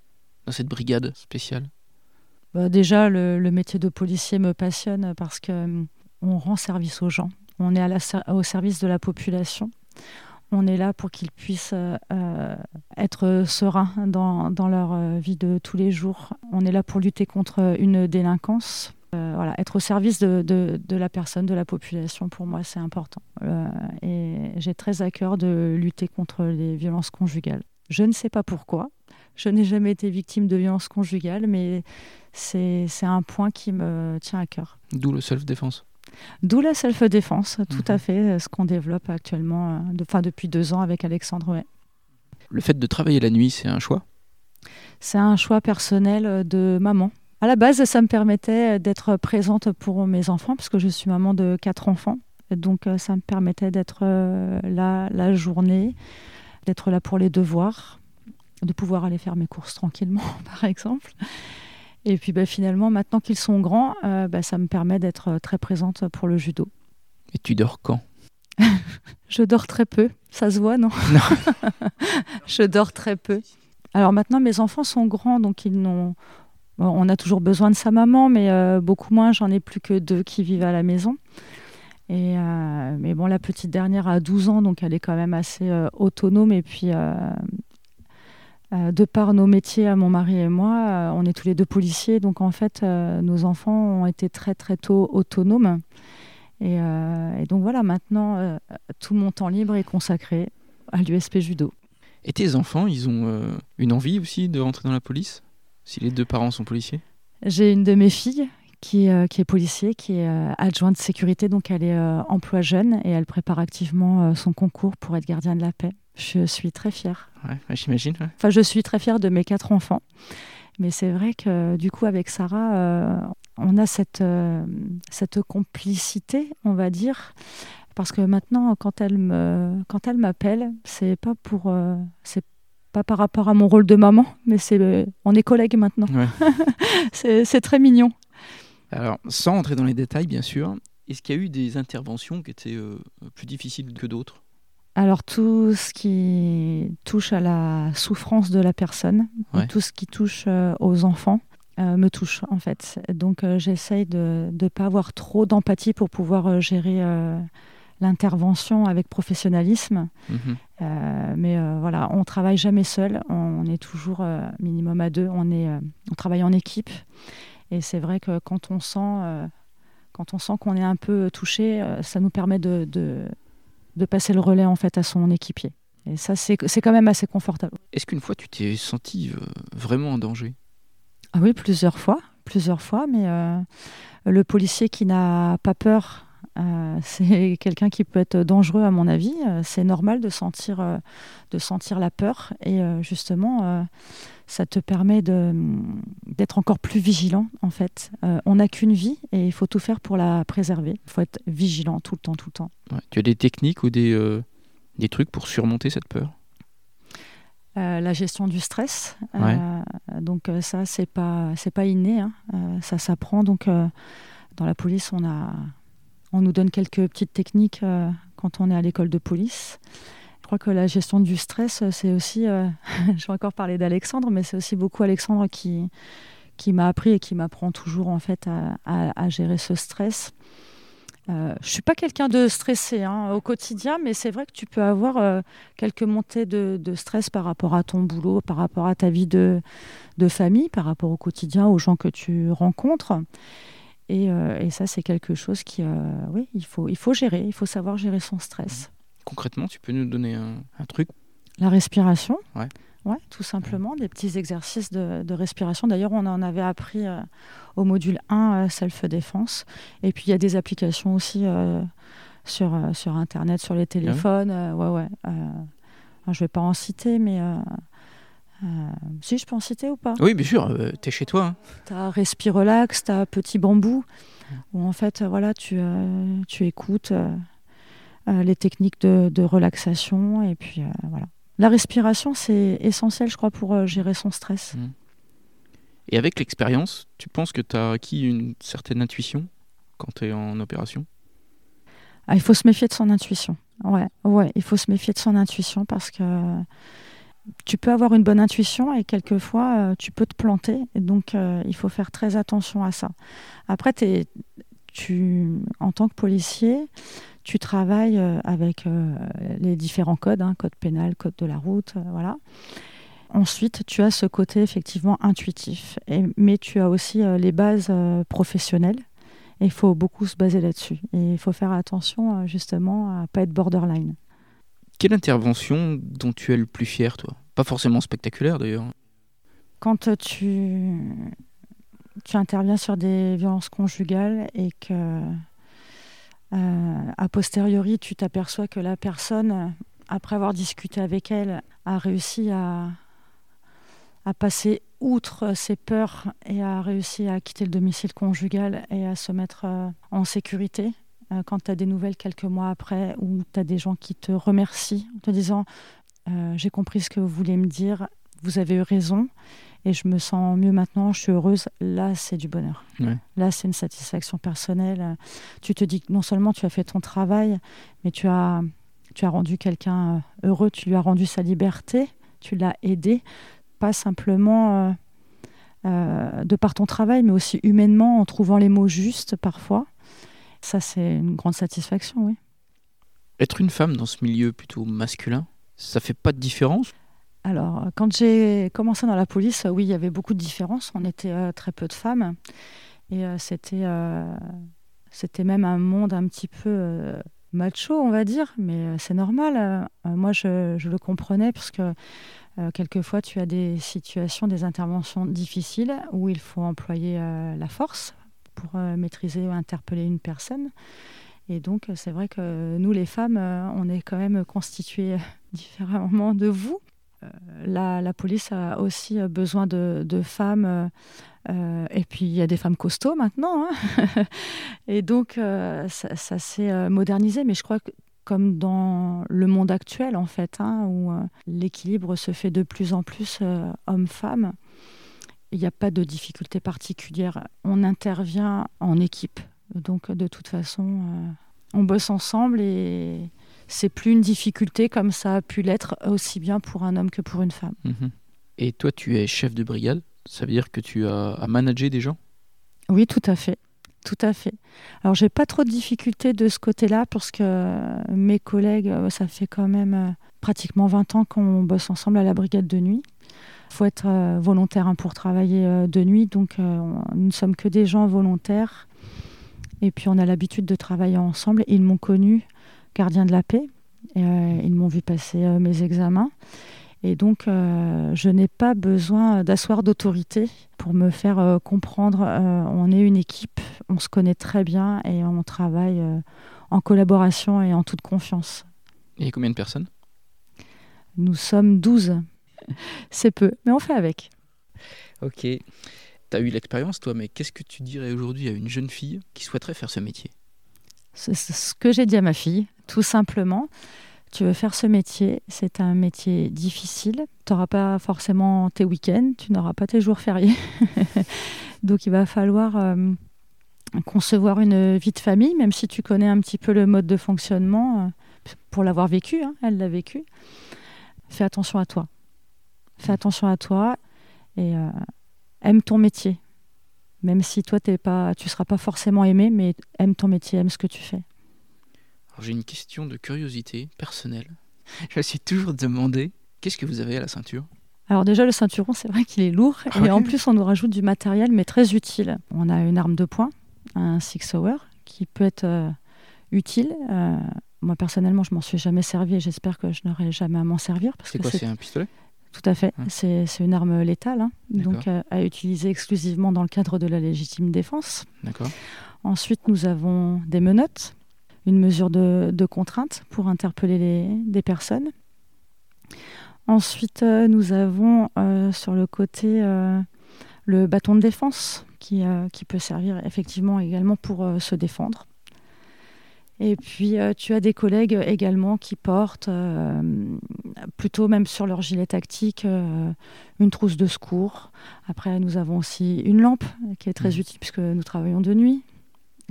[0.47, 1.69] dans cette brigade spéciale?
[2.55, 5.87] Bah, Déjà, le, métier de policier me passionne parce que hum,
[6.23, 7.29] on rend service aux gens.
[7.59, 9.71] On est à la, au service de la population.
[10.55, 12.57] On est là pour qu'ils puissent euh, euh,
[12.97, 16.33] être sereins dans, leur vie de tous les jours.
[16.53, 21.09] On est là pour lutter contre une délinquance voilà, être au service de, de, la
[21.09, 23.23] personne, de la population, pour moi, c'est important.
[24.03, 27.63] et j'ai très à cœur de lutter contre les violences conjugales.
[27.91, 28.91] Je ne sais pas pourquoi.
[29.37, 31.83] Je n'ai jamais été victime de violences conjugales, mais
[32.33, 34.79] c'est un point qui me tient à cœur.
[34.93, 35.85] D'où le self-défense
[36.43, 37.99] D'où la self-défense, tout à mhm.
[37.99, 41.63] fait, ce qu'on développe actuellement, de, depuis deux ans avec Alexandre.
[42.51, 44.05] Le fait de travailler la nuit, c'est un choix?
[45.01, 47.11] C'est un choix personnel de maman.
[47.41, 51.11] À la base, ça me permettait d'être présente pour mes enfants, parce que je suis
[51.11, 52.19] maman de quatre enfants.
[52.51, 55.95] Donc, ça me permettait d'être euh, là la journée,
[56.67, 58.01] d'être là pour les devoirs,
[58.63, 61.13] de pouvoir aller faire mes courses tranquillement, par exemple.
[62.05, 65.39] Et puis bah, finalement, maintenant qu'ils sont grands, euh, bah, ça me permet d'être euh,
[65.39, 66.69] très présente pour le judo.
[67.33, 68.01] Et tu dors quand?
[69.29, 70.11] Je dors très peu.
[70.31, 70.91] Ça se voit, non?
[71.13, 71.89] Non.
[72.47, 73.41] je dors très peu.
[73.95, 76.15] Alors maintenant, mes enfants sont grands, donc ils n'ont.
[76.79, 79.33] on a toujours besoin de sa maman, mais euh, beaucoup moins.
[79.33, 81.17] J'en ai plus que deux qui vivent à la maison.
[82.09, 85.71] Et mais bon, la petite dernière a 12 ans, donc elle est quand même assez
[85.95, 86.53] autonome.
[86.53, 87.15] Et puis, euh,
[88.75, 91.67] de par nos métiers, à mon mari et moi, euh, on est tous les deux
[91.67, 95.81] policiers, donc en fait, euh, nos enfants ont été très très tôt autonomes.
[96.61, 96.79] Et,
[97.49, 98.59] donc voilà, maintenant,
[98.99, 100.49] tout mon temps libre est consacré
[100.93, 101.75] à l'USP Judo.
[102.25, 103.43] Et tes enfants, ils ont
[103.77, 105.43] une envie aussi de rentrer dans la police
[105.85, 107.01] Si les deux parents sont policiers?
[107.45, 108.49] J'ai une de mes filles
[108.81, 113.11] qui, qui, est policier, qui est adjointe de sécurité, donc elle est emploi jeune et
[113.11, 115.91] elle prépare activement son concours pour être gardien de la paix.
[116.17, 117.31] Je suis très fière.
[117.49, 118.15] Ouais, j'imagine.
[118.37, 120.03] Enfin, je suis très fière de mes quatre enfants.
[120.79, 123.19] Mais c'est vrai que du coup, avec Sarah, euh,
[123.57, 124.65] on a cette, euh,
[125.11, 127.35] cette complicité, on va dire.
[127.95, 132.45] Parce que maintenant, quand elle me, quand elle m'appelle, c'est pas pour, euh, c'est
[132.93, 136.07] pas par rapport à mon rôle de maman, mais c'est, on est collègues maintenant.
[136.13, 136.29] Ouais.
[137.45, 138.11] c'est très mignon.
[138.91, 140.77] Alors, sans entrer dans les détails, bien sûr,
[141.09, 142.79] est-ce qu'il y a eu des interventions qui étaient
[143.35, 144.44] plus difficiles que d'autres?
[144.95, 149.29] Alors tout ce qui touche à la souffrance de la personne,
[149.69, 151.41] tout ce qui touche euh, aux enfants,
[151.81, 153.01] euh, me touche en fait.
[153.13, 157.03] Donc euh, j'essaye de ne pas avoir trop d'empathie pour pouvoir gérer
[158.01, 160.09] l'intervention avec professionnalisme.
[160.29, 160.57] Mhm.
[161.37, 164.25] mais voilà, on travaille jamais seul, on, est toujours
[164.61, 165.69] minimum à deux, on, est,
[166.11, 166.91] on travaille en équipe.
[167.73, 169.49] Et c'est vrai que quand on sent...
[170.13, 173.27] quand on sent qu'on est un peu touché, ça nous permet de de
[174.07, 175.73] passer le relais en fait à son équipier.
[176.07, 177.79] Et ça, c'est quand même assez confortable.
[177.93, 179.41] Est-ce qu'une fois, tu t'es senti euh,
[179.75, 180.55] vraiment en danger?
[181.33, 182.19] Ah Oui, plusieurs fois.
[182.45, 183.59] Plusieurs fois, mais euh,
[184.27, 186.27] le policier qui n'a pas peur,
[186.59, 189.35] euh, c'est quelqu'un qui peut être dangereux à mon avis.
[189.63, 191.01] C'est normal de sentir,
[191.51, 192.53] de sentir la peur.
[192.65, 193.87] Et justement,
[194.47, 198.11] ça te permet d'être encore plus vigilant en fait.
[198.25, 201.01] Euh, on n'a qu'une vie et il faut tout faire pour la préserver.
[201.07, 202.71] Il faut être vigilant tout le temps, tout le temps.
[203.11, 204.43] Tu as des techniques ou des, euh,
[204.99, 206.33] des trucs pour surmonter cette peur?
[207.77, 209.17] Euh, la gestion du stress,
[210.21, 212.33] donc ça c'est pas c'est pas inné, hein.
[212.83, 213.43] ça s'apprend.
[213.43, 215.53] Donc dans la police on a
[216.35, 217.83] on nous donne quelques petites techniques
[218.37, 219.79] quand on est à l'école de police.
[220.45, 222.69] Je crois que la gestion du stress, c'est aussi, euh,
[223.17, 225.89] je vais encore parler d'Alexandre, mais c'est aussi beaucoup Alexandre qui,
[226.59, 228.47] qui m'a appris et qui m'apprend toujours en fait
[228.85, 230.33] à, gérer ce stress.
[231.31, 234.67] Euh, je suis pas quelqu'un de stressé hein, au quotidien, mais c'est vrai que tu
[234.67, 235.41] peux avoir euh,
[235.79, 239.63] quelques montées de, stress par rapport à ton boulot, par rapport à ta vie de,
[240.19, 243.15] de famille, par rapport au quotidien, aux gens que tu rencontres.
[244.09, 245.83] Et, euh, et ça, c'est quelque chose qui,
[246.31, 248.91] oui, il faut, il faut gérer, il faut savoir gérer son stress.
[249.25, 251.09] Concrètement, tu peux nous donner un, truc?
[251.59, 252.39] La respiration?
[252.55, 252.69] Ouais.
[253.05, 255.87] Ouais, tout simplement, des petits exercices de, respiration.
[255.87, 257.21] D'ailleurs, on en avait appris euh,
[257.77, 259.67] au module 1, euh, self-défense.
[260.03, 261.83] Et puis, il y a des applications aussi euh,
[262.45, 264.51] sur, sur Internet, sur les ah téléphones.
[264.51, 265.09] ouais, ouais.
[265.25, 267.41] je ne vais pas en citer, mais...
[269.21, 270.15] si, je peux en citer ou pas?
[270.21, 271.45] Oui, bien sûr, tu es chez toi.
[271.45, 271.57] Hein.
[271.87, 274.05] Tu as Respire Relax, tu as Petit Bambou,
[274.73, 275.81] où en fait, voilà, tu,
[276.49, 277.13] tu écoutes
[278.27, 280.43] euh, les techniques de, relaxation.
[280.43, 281.27] Et puis euh, voilà.
[281.59, 284.75] La respiration, c'est essentiel, je crois, pour euh, gérer son stress.
[284.75, 284.87] Mmh.
[286.11, 289.47] Et avec l'expérience, tu penses que tu as acquis une certaine intuition
[289.99, 291.05] quand tu es en opération?
[292.27, 293.57] Ah, Il faut se méfier de son intuition.
[293.85, 296.23] Ouais, ouais, il faut se méfier de son intuition parce que
[297.65, 300.79] tu peux avoir une bonne intuition et quelquefois tu peux te planter.
[300.95, 303.11] Et donc il faut faire très attention à ça.
[303.69, 303.93] Après,
[304.93, 306.89] tu, en tant que policier,
[307.45, 309.15] tu travailles euh, avec euh,
[309.61, 312.37] les différents codes, hein, code pénal, code de la route, euh, voilà.
[313.29, 315.99] Ensuite, tu as ce côté effectivement intuitif,
[316.37, 317.93] mais tu as aussi les bases
[318.29, 319.01] professionnelles.
[319.61, 321.01] Et il faut beaucoup se baser là-dessus.
[321.13, 324.15] Et il faut faire attention justement à pas être borderline.
[324.99, 327.35] Quelle intervention dont tu es le plus fier, toi?
[327.55, 328.85] Pas forcément spectaculaire d'ailleurs.
[329.81, 330.99] Quand tu,
[332.25, 335.21] tu interviens sur des violences conjugales et que,
[336.53, 339.75] euh, a posteriori, tu t'aperçois que la personne,
[340.09, 342.91] après avoir discuté avec elle, a réussi à,
[344.25, 349.17] à passer outre ses peurs et a réussi à quitter le domicile conjugal et à
[349.17, 350.93] se mettre euh, en sécurité
[351.35, 354.15] euh, quand tu as des nouvelles quelques mois après ou tu as des gens qui
[354.15, 355.65] te remercient en te disant
[356.29, 358.09] euh, j'ai compris ce que vous voulez me dire,
[358.43, 359.29] vous avez eu raison
[359.85, 362.85] et je me sens mieux maintenant, je suis heureuse, là c'est du bonheur.
[363.37, 365.17] Là c'est une satisfaction personnelle.
[365.61, 367.59] Tu te dis que non seulement tu as fait ton travail,
[368.03, 368.63] mais tu as,
[369.15, 372.09] tu as rendu quelqu'un euh, heureux, tu lui as rendu sa liberté,
[372.41, 373.23] tu l'as aidé,
[373.79, 374.97] pas simplement
[375.85, 379.87] de par ton travail, mais aussi humainement en trouvant les mots justes parfois.
[380.65, 382.37] Ça, c'est une grande satisfaction, oui.
[383.39, 385.47] Être une femme dans ce milieu plutôt masculin,
[385.77, 386.91] ça fait pas de différence?
[387.45, 390.91] Alors, quand j'ai commencé dans la police, oui, il y avait beaucoup de différences.
[390.95, 392.37] On était euh, très peu de femmes.
[393.11, 394.35] Et euh, c'était, euh,
[395.11, 397.13] c'était même un monde un petit peu
[397.53, 398.55] macho, on va dire.
[398.57, 399.87] Mais c'est normal.
[400.07, 401.93] moi, je, je, le comprenais parce que
[402.73, 408.15] quelquefois, tu as des situations, des interventions difficiles où il faut employer la force
[408.65, 410.71] pour euh, maîtriser ou interpeller une personne.
[411.49, 415.17] Et donc, c'est vrai que nous, les femmes, euh, on est quand même constituées
[415.53, 416.81] différemment de vous.
[417.23, 417.29] Euh,
[417.67, 420.91] la, la, police a aussi besoin de, femmes.
[421.49, 423.67] et puis, il y a des femmes costauds maintenant.
[423.67, 424.25] Hein.
[424.89, 427.45] et donc, ça, ça s'est modernisé.
[427.45, 427.91] Mais je crois que
[428.25, 431.13] comme dans le monde actuel, en fait, hein, où
[431.47, 433.41] l'équilibre se fait de plus en plus
[433.87, 434.55] homme-femme,
[435.55, 437.47] il n'y a pas de difficulté particulière.
[437.63, 439.39] On intervient en équipe.
[439.75, 441.31] Donc, de toute façon, euh,
[441.75, 443.31] on bosse ensemble et
[443.69, 447.23] c'est plus une difficulté comme ça a pu l'être aussi bien pour un homme que
[447.23, 447.75] pour une femme.
[447.85, 448.11] Mhm.
[448.59, 450.03] Et toi, tu es chef de brigade.
[450.27, 452.19] Ça veut dire que tu as à manager des gens?
[452.89, 453.59] Oui, tout à fait.
[454.05, 454.55] Tout à fait.
[455.05, 459.47] Alors, j'ai pas trop de difficultés de ce côté-là parce que mes collègues, ça fait
[459.47, 463.03] quand même euh, pratiquement 20 ans qu'on bosse ensemble à la brigade de nuit.
[463.71, 466.79] Il faut être euh, volontaire hein, pour travailler euh, de nuit, donc euh,
[467.15, 468.89] nous ne sommes que des gens volontaires.
[469.83, 471.65] Et puis on a l'habitude de travailler ensemble.
[471.67, 472.47] Ils m'ont connu
[472.95, 473.67] gardien de la paix.
[474.15, 476.31] Et, ils m'ont vu passer mes examens.
[477.03, 480.49] Et donc, je n'ai pas besoin d'asseoir d'autorité
[480.79, 482.21] pour me faire comprendre.
[482.21, 486.01] on est une équipe, on se connaît très bien et on travaille
[486.71, 488.65] en collaboration et en toute confiance.
[489.19, 489.87] Et combien de personnes?
[491.17, 492.23] Nous sommes 12
[493.11, 494.31] c'est peu, mais on fait avec.
[495.23, 495.41] Ok.
[495.41, 499.21] Tu as eu l'expérience, toi, mais qu'est-ce que tu dirais aujourd'hui à une jeune fille
[499.35, 500.31] qui souhaiterait faire ce métier?
[501.13, 503.69] C'est ce que j'ai dit à ma fille, tout simplement.
[504.33, 507.27] Tu veux faire ce métier, c'est un métier difficile.
[507.45, 510.57] Tu n'auras pas forcément tes week-ends, tu n'auras pas tes jours fériés.
[511.85, 513.13] Donc il va falloir euh,
[514.07, 517.17] concevoir une vie de famille, même si tu connais un petit peu le mode de
[517.17, 520.25] fonctionnement, euh, pour l'avoir vécu, hein, elle l'a vécu.
[521.29, 522.09] Fais attention à toi
[522.97, 523.97] fais attention à toi
[524.57, 524.91] et euh,
[525.63, 526.39] aime ton métier.
[527.23, 530.79] Même si toi, tu ne seras pas forcément aimé, mais aime ton métier, aime ce
[530.79, 531.23] que tu fais.
[532.41, 534.51] J'ai une question de curiosité personnelle.
[535.11, 537.65] Je me suis toujours demandé, qu'est-ce que vous avez à la ceinture?
[538.09, 539.79] Alors déjà, le ceinturon, c'est vrai qu'il est lourd.
[540.05, 542.39] Et en plus, on nous rajoute du matériel, mais très utile.
[542.51, 543.49] On a une arme de poing,
[543.95, 545.91] un Six Hour, qui peut être euh,
[546.53, 546.95] utile.
[547.11, 547.39] Euh,
[547.81, 550.77] moi, personnellement, je m'en suis jamais servi et j'espère que je n'aurai jamais à m'en
[550.77, 551.15] servir.
[551.25, 552.07] C'est quoi, c'est un pistolet?
[552.55, 552.95] Tout à fait.
[553.09, 554.51] C'est une arme létale, hein.
[554.71, 558.25] donc euh, à utiliser exclusivement dans le cadre de la légitime défense.
[559.25, 561.17] Ensuite, nous avons des menottes,
[561.67, 565.11] une mesure de, contrainte pour interpeller les, des personnes.
[566.69, 569.61] Ensuite, euh, nous avons euh, sur le côté
[570.65, 575.27] le bâton de défense qui, qui, peut servir effectivement également pour se défendre.
[576.61, 580.01] Et puis, euh, tu as des collègues également qui portent, euh,
[580.97, 583.11] plutôt même sur leur gilet tactique, euh,
[583.59, 584.71] une trousse de secours.
[585.09, 586.65] Après, nous avons aussi une lampe
[587.01, 587.41] qui est très mmh.
[587.41, 588.85] utile puisque nous travaillons de nuit.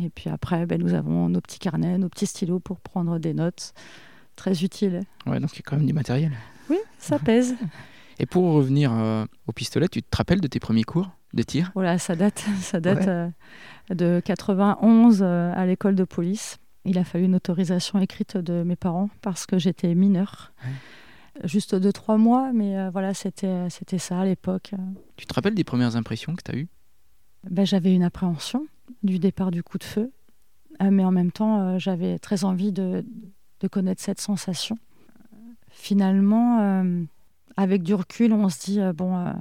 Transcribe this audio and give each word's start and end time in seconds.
Et 0.02 0.10
puis 0.10 0.30
après, 0.30 0.66
ben, 0.66 0.82
nous 0.82 0.94
avons 0.94 1.30
nos 1.30 1.42
petits 1.42 1.60
carnets, 1.60 1.98
nos 1.98 2.10
petits 2.10 2.26
stylos 2.26 2.60
pour 2.60 2.80
prendre 2.80 3.20
des 3.20 3.34
notes. 3.34 3.74
Très 4.36 4.64
utiles. 4.64 5.02
Ouais, 5.28 5.40
donc 5.40 5.54
il 5.54 5.58
y 5.58 5.60
a 5.60 5.64
quand 5.64 5.78
même 5.78 5.86
du 5.86 5.94
matériel. 5.94 6.32
Oui, 6.70 6.78
ça 6.98 7.20
pèse. 7.24 7.56
Et 8.18 8.26
pour 8.26 8.54
revenir 8.54 8.92
au 9.46 9.52
pistolet, 9.52 9.88
tu 9.88 10.02
te 10.02 10.18
rappelles 10.18 10.42
de 10.42 10.48
tes 10.48 10.60
premiers 10.60 10.84
cours 10.84 11.12
de 11.36 11.44
tir 11.44 11.72
Voilà, 11.76 12.00
ça 12.00 12.16
date, 12.16 12.44
ça 12.62 12.80
date 12.80 13.08
de 13.92 14.22
91 14.26 15.22
à 15.22 15.66
l'école 15.68 15.94
de 15.94 16.04
police. 16.04 16.58
Il 16.86 16.98
a 16.98 17.04
fallu 17.04 17.26
une 17.26 17.36
autorisation 17.36 18.00
écrite 18.00 18.38
de 18.38 18.64
mes 18.64 18.76
parents 18.76 19.10
parce 19.22 19.46
que 19.46 19.58
j'étais 19.58 19.96
mineure. 19.96 20.54
Juste 21.44 21.76
deux, 21.76 21.92
trois 21.94 22.18
mois, 22.18 22.52
mais 22.54 22.90
voilà, 22.90 23.14
c'était, 23.14 23.70
c'était 23.70 23.98
ça 23.98 24.20
à 24.20 24.26
l'époque. 24.26 24.72
Tu 25.16 25.26
te 25.26 25.34
rappelles 25.34 25.56
des 25.56 25.64
premières 25.64 25.96
impressions 25.96 26.36
que 26.36 26.44
tu 26.44 26.52
as 26.52 26.60
eues? 26.60 26.68
Ben, 27.50 27.66
J'avais 27.66 27.94
une 27.94 28.04
appréhension 28.04 28.68
du 29.02 29.18
départ 29.18 29.50
du 29.50 29.64
coup 29.64 29.78
de 29.78 29.84
feu, 29.84 30.12
mais 30.82 31.04
en 31.04 31.12
même 31.12 31.32
temps, 31.32 31.80
j'avais 31.80 32.20
très 32.20 32.44
envie 32.44 32.72
de, 32.72 33.06
de 33.62 33.68
connaître 33.68 34.02
cette 34.02 34.22
sensation. 34.22 34.78
Finalement, 35.70 36.84
avec 37.58 37.82
du 37.82 37.96
recul, 37.96 38.34
on 38.34 38.50
se 38.50 38.60
dit, 38.66 38.80
bon, 38.94 39.34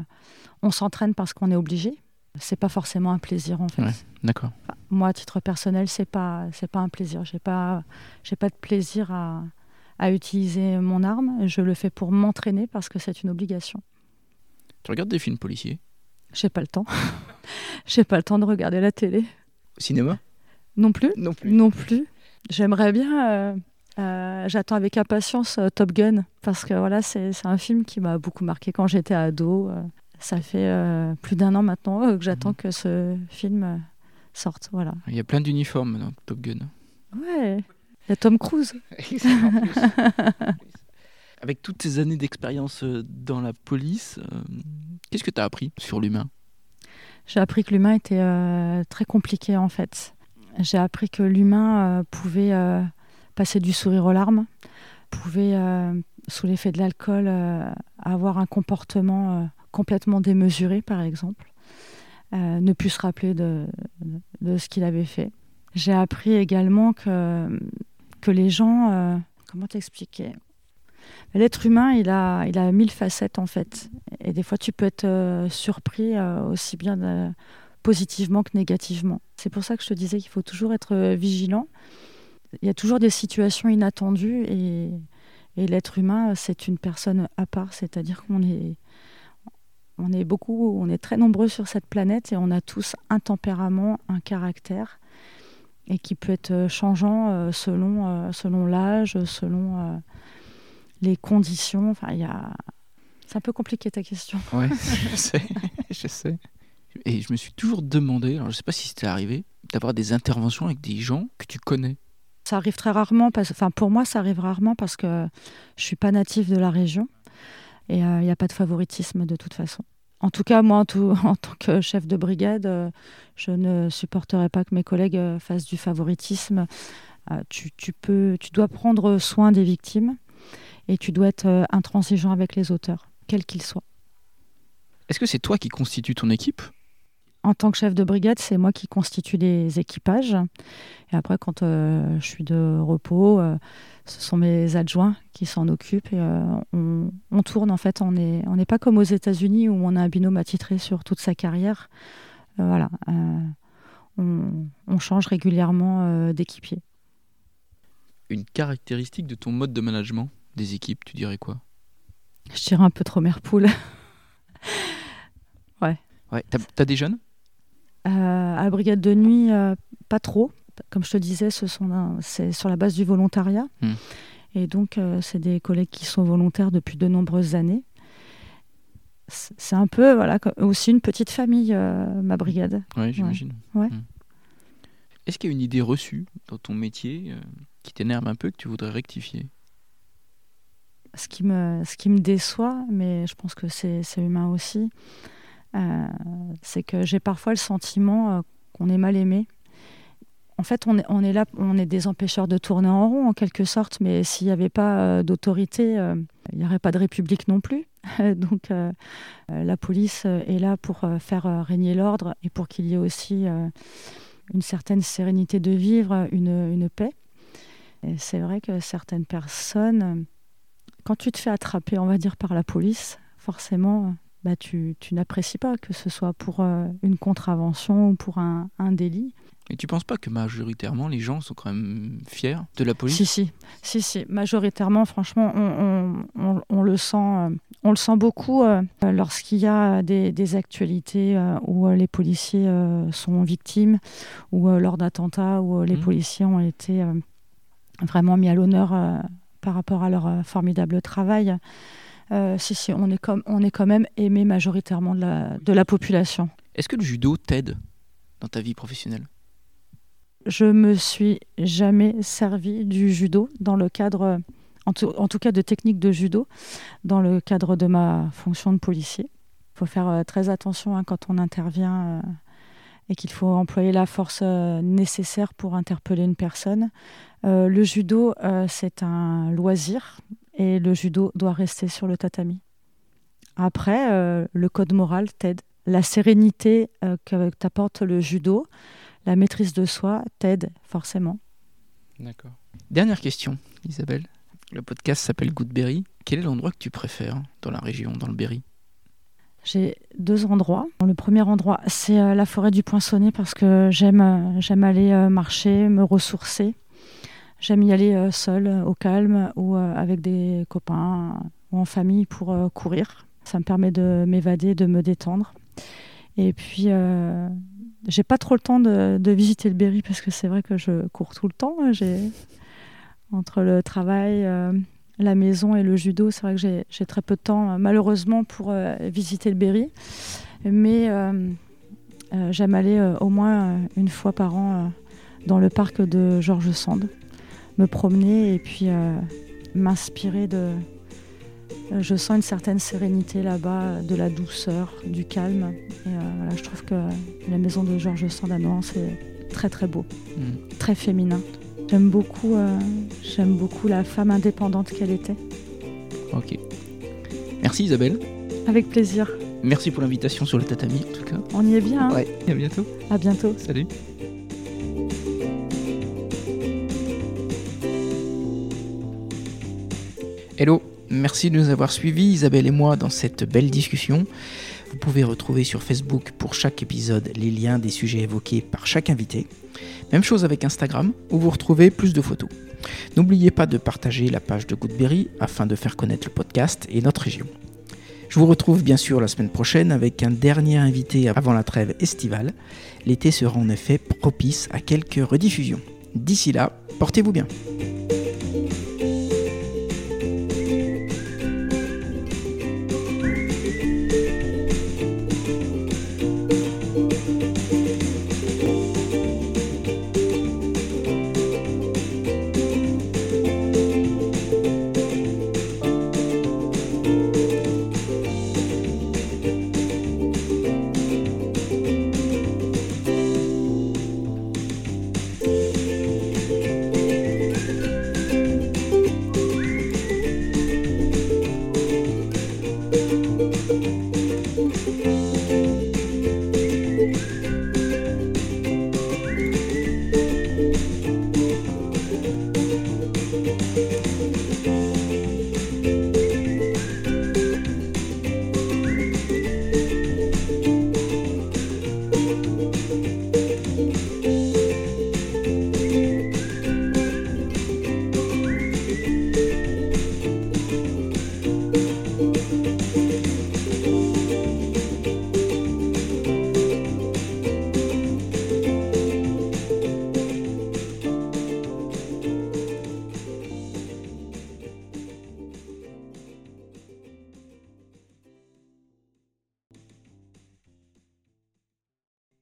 on 0.63 0.71
s'entraîne 0.71 1.15
parce 1.15 1.33
qu'on 1.35 1.51
est 1.51 1.57
obligé 1.57 2.02
c'est 2.43 2.57
pas 2.57 2.69
forcément 2.69 3.13
un 3.13 3.19
plaisir 3.19 3.61
en 3.61 3.69
fait. 3.69 3.83
d'accord. 4.23 4.51
moi, 4.91 5.09
à 5.09 5.13
titre 5.13 5.41
personnel, 5.41 5.89
c'est 5.89 6.05
pas 6.05 6.47
c'est 6.53 6.71
pas 6.71 6.81
un 6.81 6.89
plaisir. 6.89 7.25
J'ai 7.25 7.39
pas 7.39 7.85
j'ai 8.23 8.37
pas 8.37 8.49
de 8.49 8.55
plaisir 8.55 9.11
à, 9.13 9.45
à 9.99 10.11
utiliser 10.13 10.79
mon 10.79 11.03
arme. 11.03 11.47
Je 11.47 11.61
le 11.61 11.75
fais 11.75 11.91
pour 11.91 12.13
m'entraîner 12.13 12.67
parce 12.67 12.89
que 12.89 12.99
c'est 12.99 13.23
une 13.23 13.31
obligation. 13.31 13.81
Tu 14.83 14.91
regardes 14.91 15.11
des 15.11 15.19
films 15.19 15.39
policiers? 15.39 15.79
J'ai 16.33 16.49
pas 16.49 16.61
le 16.61 16.67
temps. 16.67 16.87
J'ai 17.87 18.05
pas 18.05 18.17
le 18.17 18.23
temps 18.23 18.39
de 18.39 18.45
regarder 18.45 18.81
la 18.81 18.93
télé. 18.93 19.25
Cinéma? 19.79 20.19
Non 20.77 20.93
plus. 20.93 21.13
Non 21.17 21.35
plus. 21.35 21.53
Non 21.53 21.71
plus. 21.71 22.07
J'aimerais 22.51 22.93
bien. 22.93 23.31
Euh, 23.31 23.57
euh, 23.99 24.49
j'attends 24.49 24.77
avec 24.77 24.97
impatience 24.97 25.59
euh, 25.59 25.69
Top 25.69 25.93
Gun 25.93 26.25
parce 26.41 26.65
que 26.65 26.75
voilà, 26.75 27.03
c'est 27.03 27.31
un 27.45 27.59
film 27.59 27.85
qui 27.85 28.01
m'a 28.01 28.19
beaucoup 28.19 28.45
marqué 28.45 28.73
quand 28.73 28.87
j'étais 28.87 29.15
ado. 29.15 29.71
Ça 30.23 30.41
fait 30.41 30.65
euh, 30.65 31.15
plus 31.21 31.35
d'un 31.35 31.55
an 31.57 31.63
maintenant 31.63 32.07
euh, 32.07 32.17
que 32.17 32.23
j'attends 32.23 32.51
mhm. 32.51 32.57
que 32.57 32.71
ce 32.71 33.19
film 33.29 33.65
euh, 33.65 33.77
sorte. 34.33 34.69
Voilà. 34.73 34.95
Il 35.09 35.17
y 35.17 35.21
a 35.21 35.25
plein 35.25 35.41
d'uniformes 35.41 35.99
dans 35.99 36.13
Top 36.27 36.41
Gun. 36.41 36.69
Ouais, 37.17 37.59
il 37.59 38.09
y 38.09 38.13
a 38.13 38.17
Tom 38.17 38.39
Cruise. 38.39 38.73
Avec 41.43 41.61
toutes 41.61 41.83
ces 41.83 41.99
années 41.99 42.17
d'expérience 42.17 42.85
dans 42.85 43.41
la 43.41 43.53
police, 43.53 44.21
qu'est-ce 45.11 45.25
que 45.25 45.33
tu 45.33 45.41
as 45.41 45.45
appris 45.45 45.73
sur 45.77 46.01
l'humain? 46.01 46.31
J'ai 47.27 47.41
appris 47.41 47.65
que 47.65 47.73
l'humain 47.73 47.95
était 47.95 48.23
très 48.89 49.05
compliqué 49.05 49.57
en 49.57 49.69
fait. 49.69 50.15
J'ai 50.61 50.79
appris 50.79 51.11
que 51.11 51.25
l'humain 51.25 52.05
pouvait 52.13 52.53
passer 53.35 53.59
du 53.59 53.73
sourire 53.73 54.05
aux 54.05 54.13
larmes, 54.13 54.47
pouvait, 55.11 55.59
sous 56.29 56.47
l'effet 56.47 56.71
de 56.71 56.79
l'alcool, 56.79 57.29
avoir 57.99 58.39
un 58.39 58.47
comportement 58.47 59.51
complètement 59.73 60.21
démesuré, 60.21 60.83
par 60.83 61.01
exemple, 61.01 61.53
euh, 62.35 62.61
ne 62.61 62.73
plus 62.73 62.91
se 62.91 63.01
rappeler 63.01 63.35
de, 63.35 63.67
ce 64.57 64.69
qu'il 64.69 64.85
avait 64.85 65.05
fait. 65.05 65.31
J'ai 65.75 65.93
appris 65.93 66.35
également 66.35 66.93
que, 66.93 67.49
les 68.29 68.51
gens... 68.51 68.91
Euh, 68.93 69.17
comment 69.51 69.67
t'expliquer? 69.67 70.33
L'être 71.35 71.67
humain, 71.67 71.93
il 71.93 72.09
a, 72.09 72.47
il 72.47 72.57
a 72.59 72.71
mille 72.71 72.91
facettes, 72.91 73.39
en 73.39 73.47
fait. 73.47 73.91
Et 74.21 74.33
des 74.33 74.43
fois, 74.43 74.57
tu 74.57 74.71
peux 74.71 74.85
être 74.85 75.05
euh, 75.05 75.49
surpris 75.49 76.19
aussi 76.21 76.77
bien 76.77 77.35
positivement 77.83 78.45
que 78.45 78.51
négativement. 78.55 79.21
C'est 79.37 79.51
pour 79.51 79.65
ça 79.65 79.77
que 79.77 79.83
je 79.83 79.89
te 79.89 79.95
disais 79.95 80.19
qu'il 80.19 80.31
faut 80.31 80.43
toujours 80.43 80.73
être 80.73 81.15
vigilant. 81.15 81.67
Il 82.61 82.67
y 82.67 82.71
a 82.71 82.75
toujours 82.75 83.01
des 83.01 83.11
situations 83.11 83.69
inattendues 83.69 84.45
et 84.47 84.91
l'être 85.57 85.99
humain, 85.99 86.35
c'est 86.35 86.69
une 86.69 86.79
personne 86.79 87.29
à 87.37 87.47
part, 87.47 87.73
c'est-à-dire 87.73 88.25
qu'on 88.25 88.43
est, 88.43 88.77
on 89.99 90.13
est 90.13 90.25
beaucoup, 90.25 90.79
on 90.81 90.89
est 90.89 90.99
très 90.99 91.17
nombreux 91.17 91.49
sur 91.49 91.69
cette 91.69 91.87
planète 91.87 92.33
et 92.33 92.37
on 92.37 92.51
a 92.51 92.61
tous 92.61 92.97
un 93.11 93.21
tempérament, 93.21 93.99
un 94.09 94.21
caractère 94.21 94.99
et 95.87 95.99
qui 95.99 96.15
peut 96.15 96.33
être 96.33 96.53
euh, 96.53 96.69
changeant 96.69 97.31
euh, 97.31 97.53
selon, 97.53 98.07
euh, 98.07 98.33
selon 98.33 98.67
l'âge, 98.67 99.23
selon 99.25 100.01
les 101.01 101.17
conditions. 101.17 101.91
Enfin, 101.91 102.09
il 102.13 102.19
y 102.19 102.25
a... 102.25 102.53
C'est 103.27 103.37
un 103.37 103.41
peu 103.41 103.53
compliqué 103.53 103.91
ta 103.91 104.03
question. 104.03 104.39
Oui, 104.53 104.67
je 105.11 105.17
sais, 105.17 105.43
je 105.91 106.07
sais. 106.07 106.39
Et 107.07 107.21
je 107.21 107.33
me 107.33 107.37
suis 107.37 107.53
toujours 107.53 107.83
demandé, 107.83 108.35
alors 108.35 108.47
je 108.47 108.51
ne 108.51 108.57
sais 108.57 108.63
pas 108.63 108.73
si 108.73 108.89
c'était 108.89 109.07
arrivé, 109.07 109.45
d'avoir 109.73 109.95
des 109.95 110.13
interventions 110.13 110.67
avec 110.67 110.81
des 110.81 110.97
gens 110.97 111.29
que 111.39 111.47
tu 111.47 111.59
connais. 111.59 111.97
Ça 112.45 112.57
arrive 112.57 112.77
très 112.77 112.91
rarement, 112.91 113.31
parce... 113.31 113.51
enfin 113.51 113.71
pour 113.71 113.91
moi 113.91 114.05
ça 114.05 114.19
arrive 114.19 114.41
rarement 114.41 114.75
parce 114.75 114.97
que 114.97 115.29
je 115.77 115.85
suis 115.85 115.97
pas 115.97 116.11
natif 116.11 116.49
de 116.49 116.57
la 116.57 116.71
région 116.71 117.09
et 117.93 117.99
il 117.99 118.21
n'y 118.21 118.31
a 118.31 118.37
pas 118.37 118.49
de 118.49 118.53
favoritisme 118.53 119.27
de 119.27 119.37
toute 119.37 119.55
façon. 119.55 119.85
En 120.23 120.31
tout 120.31 120.45
cas, 120.45 120.63
moi, 120.63 120.79
en, 121.25 121.35
tant 121.35 121.55
que 121.59 121.81
chef 121.81 122.07
de 122.07 122.17
brigade, 122.17 122.65
euh, 122.67 122.91
je 123.37 123.51
ne 123.51 123.91
supporterai 123.91 124.49
pas 124.49 124.65
que 124.65 124.75
mes 124.75 124.85
collègues 124.85 125.17
euh, 125.17 125.39
fassent 125.39 125.67
du 125.67 125.77
favoritisme. 125.77 126.67
Euh, 127.31 127.43
tu, 127.49 127.71
tu 127.73 127.93
dois 128.53 128.69
prendre 128.69 129.19
soin 129.19 129.53
des 129.53 129.65
victimes 129.65 130.17
et 130.89 130.97
tu 130.97 131.13
dois 131.13 131.29
être 131.29 131.67
intransigeant 131.71 132.31
avec 132.31 132.57
les 132.57 132.73
auteurs, 132.73 133.11
quels 133.27 133.45
qu'ils 133.45 133.63
soient. 133.63 133.85
Est-ce 135.09 135.21
que 135.21 135.27
c'est 135.27 135.39
toi 135.39 135.59
qui 135.59 135.69
constitues 135.69 136.15
ton 136.15 136.31
équipe? 136.31 136.63
En 137.43 137.55
tant 137.55 137.71
que 137.71 137.79
chef 137.79 137.95
de 137.95 138.05
brigade, 138.05 138.39
c'est 138.39 138.57
moi 138.57 138.73
qui 138.73 138.87
constitue 138.87 139.37
les 139.37 139.79
équipages. 139.79 140.37
Et 141.13 141.17
après, 141.17 141.37
quand 141.39 141.61
je 141.63 142.21
suis 142.21 142.45
de 142.45 142.79
repos, 142.81 143.41
ce 144.05 144.21
sont 144.21 144.37
mes 144.37 144.77
adjoints 144.77 145.17
qui 145.33 145.47
s'en 145.47 145.69
occupent 145.69 146.13
et 146.13 146.19
euh, 146.19 146.61
on, 146.73 147.43
tourne 147.43 147.71
en 147.71 147.77
fait. 147.77 148.03
On 148.03 148.13
n'est 148.13 148.43
on 148.47 148.57
pas 148.65 148.79
comme 148.79 148.99
aux 148.99 149.03
États-Unis 149.03 149.69
où 149.69 149.75
on 149.75 149.97
a 149.97 150.03
un 150.03 150.09
binôme 150.09 150.37
attitré 150.37 150.79
sur 150.79 151.05
toute 151.05 151.21
sa 151.21 151.35
carrière. 151.35 151.89
Euh, 152.59 152.67
voilà, 152.67 152.91
euh, 153.09 154.69
on, 154.89 154.99
change 154.99 155.27
régulièrement 155.27 156.33
d'équipier. 156.33 156.83
Une 158.29 158.45
caractéristique 158.45 159.27
de 159.27 159.35
ton 159.35 159.53
mode 159.53 159.73
de 159.73 159.81
management 159.81 160.29
des 160.57 160.75
équipes, 160.75 161.05
tu 161.05 161.17
dirais 161.17 161.39
quoi? 161.39 161.61
Je 162.53 162.63
dirais 162.63 162.85
un 162.85 162.91
peu 162.91 163.05
trop 163.05 163.21
mère 163.21 163.41
poule. 163.41 163.67
ouais. 165.83 165.99
Ouais. 166.31 166.45
T'as 166.51 166.59
as 166.79 166.85
des 166.85 166.97
jeunes? 166.97 167.19
À 168.05 168.65
la 168.65 168.71
brigade 168.71 169.01
de 169.01 169.15
nuit, 169.15 169.51
pas 170.09 170.21
trop 170.21 170.51
comme 170.91 171.05
je 171.05 171.11
te 171.11 171.17
disais, 171.17 171.51
ce 171.51 171.67
c'est 172.21 172.53
sur 172.53 172.69
la 172.69 172.77
base 172.77 172.95
du 172.95 173.05
volontariat. 173.05 173.67
Hmm. 173.81 173.95
Et 174.55 174.67
donc, 174.67 174.99
euh, 174.99 175.21
c'est 175.21 175.39
des 175.39 175.61
collègues 175.61 175.89
qui 175.91 176.05
sont 176.05 176.23
volontaires 176.23 176.71
depuis 176.71 176.97
de 176.97 177.09
nombreuses 177.09 177.55
années. 177.55 177.85
C'est 179.29 179.77
un 179.77 179.87
peu, 179.87 180.13
voilà, 180.13 180.39
aussi 180.59 180.91
une 180.91 181.01
petite 181.01 181.31
famille, 181.31 181.73
euh, 181.73 182.23
ma 182.23 182.37
brigade. 182.37 182.83
Oui, 182.97 183.13
j'imagine. 183.15 183.53
Ouais. 183.75 183.89
Hmm. 183.89 184.03
Est-ce 185.27 185.39
qu'il 185.39 185.49
y 185.49 185.53
a 185.53 185.57
une 185.57 185.63
idée 185.63 185.81
reçue 185.81 186.27
dans 186.49 186.59
ton 186.59 186.75
métier 186.75 187.33
euh, 187.33 187.41
qui 187.83 187.95
t'énerve 187.95 188.27
un 188.27 188.35
peu, 188.35 188.51
que 188.51 188.57
tu 188.57 188.69
voudrais 188.69 188.91
rectifier? 188.91 189.47
Ce 191.15 191.29
qui, 191.29 191.45
me, 191.45 191.83
ce 191.85 191.97
qui 191.97 192.11
me 192.11 192.19
déçoit, 192.19 192.85
mais 192.91 193.27
je 193.27 193.35
pense 193.35 193.55
que 193.55 193.69
c'est 193.69 194.03
humain 194.17 194.49
aussi, 194.49 194.91
c'est 196.61 196.83
que 196.83 197.03
j'ai 197.03 197.21
parfois 197.21 197.53
le 197.53 197.59
sentiment 197.59 198.43
qu'on 198.73 198.89
est 198.89 198.99
mal 198.99 199.17
aimé 199.17 199.47
en 200.63 200.65
fait, 200.65 200.87
on 200.87 201.25
est, 201.25 201.33
là, 201.33 201.45
on 201.57 201.77
est 201.77 201.87
des 201.87 202.07
empêcheurs 202.07 202.47
de 202.47 202.57
tourner 202.57 202.89
en 202.89 203.09
rond 203.09 203.27
en 203.27 203.33
quelque 203.33 203.65
sorte, 203.65 203.99
mais 204.01 204.23
s'il 204.23 204.47
n'y 204.47 204.53
avait 204.53 204.69
pas 204.69 205.01
euh, 205.01 205.23
d'autorité, 205.25 205.99
euh, 205.99 206.15
il 206.53 206.59
n'y 206.59 206.65
aurait 206.65 206.79
pas 206.79 206.93
de 206.93 206.99
république 206.99 207.49
non 207.49 207.61
plus. 207.61 207.89
Donc 208.37 208.71
euh, 208.71 208.93
la 209.49 209.77
police 209.77 210.25
est 210.25 210.61
là 210.61 210.77
pour 210.77 211.05
faire 211.19 211.65
régner 211.67 211.95
l'ordre 211.95 212.37
et 212.45 212.49
pour 212.49 212.69
qu'il 212.69 212.87
y 212.87 212.95
ait 212.95 212.99
aussi 212.99 213.47
une 214.55 214.63
certaine 214.63 215.01
sérénité 215.01 215.59
de 215.59 215.73
vivre, 215.73 216.29
une, 216.31 216.89
paix. 216.95 217.11
C'est 218.17 218.39
vrai 218.39 218.61
que 218.61 218.79
certaines 218.79 219.27
personnes, 219.27 220.27
quand 221.05 221.17
tu 221.17 221.33
te 221.33 221.39
fais 221.39 221.51
attraper, 221.51 221.99
on 221.99 222.07
va 222.07 222.19
dire, 222.19 222.37
par 222.37 222.55
la 222.55 222.63
police, 222.63 223.19
forcément, 223.37 224.15
bah, 224.45 224.57
tu, 224.57 224.97
n'apprécies 225.13 225.59
pas 225.59 225.77
que 225.77 225.93
ce 225.93 226.11
soit 226.11 226.33
pour 226.33 226.61
une 226.61 227.19
contravention 227.19 228.11
ou 228.11 228.15
pour 228.15 228.39
un 228.39 228.69
délit. 228.93 229.35
Et 229.71 229.77
tu 229.77 229.87
penses 229.87 230.05
pas 230.05 230.17
que 230.17 230.29
majoritairement 230.29 231.09
les 231.09 231.21
gens 231.21 231.41
sont 231.41 231.55
quand 231.55 231.73
même 231.73 232.19
fiers 232.27 232.59
de 232.77 232.85
la 232.85 232.95
police? 232.95 233.17
Si, 233.17 233.27
si, 233.27 233.53
si, 233.83 234.03
si. 234.03 234.25
Majoritairement, 234.29 235.05
franchement, 235.05 235.53
on, 235.55 236.83
le 236.83 236.97
sent, 236.97 237.17
euh, 237.17 237.49
on 237.85 237.91
le 237.91 237.97
sent 237.97 238.17
beaucoup 238.17 238.65
euh, 238.65 238.83
lorsqu'il 239.03 239.59
y 239.59 239.67
a 239.67 240.03
des, 240.03 240.57
actualités 240.57 241.37
euh, 241.37 241.59
où 241.63 241.89
les 241.89 242.09
policiers 242.09 242.69
sont 243.13 243.43
victimes 243.43 243.99
ou 244.51 244.69
lors 244.69 244.99
d'attentats 244.99 245.63
où 245.63 245.83
les 245.83 245.97
mmh. 245.97 246.01
policiers 246.01 246.45
ont 246.45 246.61
été 246.61 247.03
vraiment 248.03 248.37
mis 248.37 248.49
à 248.49 248.55
l'honneur 248.55 249.23
par 249.61 249.75
rapport 249.75 250.03
à 250.03 250.11
leur 250.11 250.45
formidable 250.45 251.01
travail. 251.01 251.57
Si, 252.59 252.75
si, 252.75 252.93
on 252.93 253.11
est, 253.11 253.19
comme, 253.19 253.43
on 253.47 253.63
est 253.63 253.71
quand 253.71 253.87
même 253.87 254.07
aimé 254.17 254.45
majoritairement 254.45 255.15
de 255.15 255.21
la, 255.21 255.59
de 255.59 255.73
la 255.73 255.85
population. 255.85 256.49
Est-ce 256.75 256.89
que 256.89 256.97
le 256.97 257.03
judo 257.03 257.37
t'aide 257.37 257.77
dans 258.41 258.49
ta 258.49 258.61
vie 258.61 258.75
professionnelle? 258.75 259.27
Je 260.47 260.65
me 260.65 260.95
suis 260.95 261.39
jamais 261.59 262.17
servi 262.21 262.85
du 262.85 263.13
judo 263.13 263.49
dans 263.61 263.77
le 263.77 263.89
cadre, 263.89 264.41
en 264.87 264.93
tout, 264.93 265.39
cas 265.39 265.53
de 265.53 265.63
techniques 265.63 266.01
de 266.01 266.11
judo, 266.11 266.49
dans 267.05 267.21
le 267.21 267.41
cadre 267.41 267.77
de 267.77 267.87
ma 267.87 268.29
fonction 268.33 268.73
de 268.73 268.79
policier. 268.79 269.27
Il 269.75 269.79
faut 269.79 269.87
faire 269.87 270.09
euh, 270.09 270.23
très 270.25 270.49
attention 270.49 270.97
hein, 270.97 271.05
quand 271.05 271.27
on 271.29 271.39
intervient 271.39 272.03
euh, 272.05 272.23
et 273.09 273.15
qu'il 273.15 273.31
faut 273.31 273.47
employer 273.47 273.93
la 273.93 274.07
force 274.07 274.41
euh, 274.43 274.83
nécessaire 274.83 275.55
pour 275.55 275.77
interpeller 275.77 276.25
une 276.25 276.37
personne. 276.37 276.91
le 277.45 277.83
judo, 277.83 278.35
c'est 278.69 279.03
un 279.03 279.51
loisir. 279.51 280.21
Et 280.55 280.79
le 280.79 280.95
judo 280.95 281.33
doit 281.35 281.53
rester 281.53 281.89
sur 281.89 282.07
le 282.07 282.17
tatami. 282.17 282.61
Après, 283.57 284.11
euh, 284.11 284.47
le 284.53 284.69
code 284.69 284.93
moral 284.93 285.33
t'aide. 285.33 285.61
La 285.85 286.03
sérénité 286.03 286.91
euh, 287.05 287.17
que 287.25 287.51
t'apporte 287.51 288.03
le 288.03 288.21
judo, 288.21 288.67
la 289.27 289.35
maîtrise 289.35 289.73
de 289.73 289.85
soi 289.85 290.25
t'aide 290.39 290.71
forcément. 290.83 291.39
D'accord. 292.21 292.53
Dernière 292.91 293.21
question, 293.21 293.59
Isabelle. 293.89 294.27
Le 294.71 294.81
podcast 294.81 295.25
s'appelle 295.25 295.53
Goodberry. 295.53 296.05
Quel 296.25 296.39
est 296.39 296.43
l'endroit 296.43 296.71
que 296.71 296.79
tu 296.79 296.91
préfères 296.91 297.43
dans 297.63 297.71
la 297.71 297.81
région, 297.81 298.13
dans 298.13 298.29
le 298.29 298.35
Berry? 298.35 298.63
J'ai 299.65 299.97
deux 300.19 300.47
endroits. 300.47 300.87
Le 301.05 301.15
premier 301.15 301.43
endroit, 301.43 301.81
c'est 301.87 302.19
euh, 302.19 302.35
la 302.35 302.47
forêt 302.47 302.71
du 302.71 302.83
Poinçonnet 302.83 303.33
parce 303.33 303.55
que 303.55 303.89
j'aime 303.91 304.57
j'aime 304.61 304.85
aller 304.85 305.13
marcher, 305.29 305.89
me 305.89 306.05
ressourcer. 306.05 306.75
J'aime 307.63 307.83
y 307.83 307.93
aller 307.93 308.29
seul, 308.31 308.83
au 308.85 308.93
calme 308.95 309.53
ou 309.57 309.77
avec 309.77 310.21
des 310.21 310.67
copains 310.69 311.41
ou 311.71 311.79
en 311.79 311.87
famille 311.87 312.27
pour 312.27 312.55
courir. 312.75 313.27
Ça 313.45 313.59
me 313.59 313.65
permet 313.65 313.91
de 313.91 314.25
m'évader, 314.27 314.75
de 314.75 314.85
me 314.87 315.01
détendre. 315.01 315.55
Et 316.37 316.53
puis, 316.53 316.85
euh, 316.87 317.49
j'ai 318.09 318.23
pas 318.23 318.39
trop 318.39 318.55
le 318.55 318.61
temps 318.61 318.81
de, 318.81 319.31
visiter 319.31 319.69
le 319.69 319.75
Berry 319.75 320.03
parce 320.03 320.21
que 320.21 320.31
c'est 320.31 320.49
vrai 320.49 320.63
que 320.63 320.77
je 320.77 321.07
cours 321.09 321.35
tout 321.35 321.47
le 321.47 321.53
temps. 321.53 321.77
J'ai 321.93 322.19
entre 323.33 323.63
le 323.63 323.83
travail, 323.83 324.45
euh, 324.45 324.73
la 325.19 325.35
maison 325.35 325.75
et 325.75 325.83
le 325.83 325.97
judo, 325.97 326.31
c'est 326.31 326.43
vrai 326.43 326.55
que 326.55 326.61
j'ai 326.61 327.07
très 327.07 327.23
peu 327.23 327.37
de 327.37 327.41
temps, 327.41 327.79
malheureusement, 327.79 328.45
pour 328.45 328.71
euh, 328.71 328.97
visiter 329.01 329.51
le 329.51 329.57
Berry. 329.57 329.91
Mais 330.65 331.09
euh, 331.09 331.51
j'aime 332.51 332.75
aller 332.75 333.01
au 333.21 333.29
moins 333.29 333.79
une 333.97 334.09
fois 334.09 334.33
par 334.33 334.55
an 334.55 334.93
dans 335.47 335.59
le 335.59 335.69
parc 335.69 336.01
de 336.01 336.41
Georges 336.41 336.71
Sand, 336.71 337.09
me 337.83 337.87
promener 337.87 338.55
et 338.55 338.59
puis 338.59 338.87
m'inspirer 339.75 340.47
de, 340.47 340.71
euh, 341.93 342.01
je 342.01 342.17
sens 342.17 342.37
une 342.37 342.43
certaine 342.43 342.79
sérénité 342.79 343.43
là-bas, 343.43 344.03
de 344.03 344.15
la 344.15 344.29
douceur, 344.29 344.95
du 345.05 345.25
calme. 345.25 345.73
Et 346.07 346.09
euh, 346.09 346.57
je 346.57 346.63
trouve 346.63 346.85
que 346.85 346.95
la 347.51 347.59
maison 347.59 347.83
de 347.83 347.99
Georges 347.99 348.29
Sandanois, 348.29 348.81
c'est 348.83 349.49
très 349.51 349.69
très 349.69 349.87
beau, 349.87 350.05
mm. 350.37 350.77
très 350.79 350.95
féminin. 350.95 351.41
J'aime 351.91 352.09
beaucoup, 352.09 352.55
euh, 352.55 352.79
j'aime 353.23 353.57
beaucoup 353.57 353.89
la 353.89 354.05
femme 354.05 354.31
indépendante 354.31 354.91
qu'elle 354.91 355.11
était. 355.11 355.37
Ok. 356.33 356.59
Merci 357.63 357.85
Isabelle. 357.85 358.19
Avec 358.67 358.89
plaisir. 358.89 359.31
Merci 359.63 359.91
pour 359.91 360.03
l'invitation 360.03 360.47
sur 360.47 360.59
le 360.59 360.65
tatami 360.65 361.01
en 361.09 361.17
tout 361.17 361.25
cas. 361.25 361.37
On 361.55 361.67
y 361.67 361.75
est 361.75 361.81
bien. 361.81 362.09
Hein 362.09 362.15
ouais, 362.15 362.27
à 362.49 362.55
bientôt. 362.55 362.87
À 363.11 363.19
bientôt. 363.19 363.55
Salut. 363.59 363.87
Hello. 370.63 370.81
Merci 371.11 371.51
de 371.51 371.59
nous 371.59 371.71
avoir 371.71 371.91
suivis, 371.91 372.35
Isabelle 372.35 372.69
et 372.69 372.71
moi, 372.71 372.95
dans 372.95 373.11
cette 373.11 373.43
belle 373.43 373.69
discussion. 373.69 374.27
Vous 374.93 374.97
pouvez 374.97 375.25
retrouver 375.25 375.65
sur 375.65 375.83
Facebook 375.83 376.31
pour 376.39 376.55
chaque 376.55 376.85
épisode 376.85 377.33
les 377.35 377.51
liens 377.51 377.81
des 377.81 377.89
sujets 377.89 378.21
évoqués 378.21 378.61
par 378.61 378.87
chaque 378.87 379.11
invité. 379.11 379.49
Même 380.13 380.23
chose 380.23 380.45
avec 380.45 380.63
Instagram, 380.63 381.15
où 381.33 381.41
vous 381.41 381.51
retrouvez 381.51 381.91
plus 381.91 382.13
de 382.13 382.23
photos. 382.23 382.49
N'oubliez 383.17 383.51
pas 383.51 383.67
de 383.67 383.77
partager 383.77 384.29
la 384.29 384.39
page 384.39 384.69
de 384.69 384.77
Goodberry 384.77 385.31
afin 385.41 385.67
de 385.67 385.75
faire 385.75 385.97
connaître 385.97 386.29
le 386.29 386.33
podcast 386.33 386.87
et 386.89 387.03
notre 387.03 387.23
région. 387.23 387.47
Je 388.29 388.39
vous 388.39 388.47
retrouve 388.47 388.85
bien 388.85 388.97
sûr 388.97 389.21
la 389.21 389.27
semaine 389.27 389.51
prochaine 389.51 389.91
avec 389.91 390.23
un 390.23 390.31
dernier 390.31 390.77
invité 390.77 391.29
avant 391.29 391.55
la 391.55 391.65
trêve 391.65 391.97
estivale. 391.99 392.53
L'été 393.05 393.33
sera 393.33 393.59
en 393.59 393.69
effet 393.69 393.99
propice 393.99 394.69
à 394.71 394.79
quelques 394.79 395.29
rediffusions. 395.29 395.81
D'ici 396.15 396.53
là, 396.53 396.79
portez-vous 397.01 397.33
bien. 397.33 397.49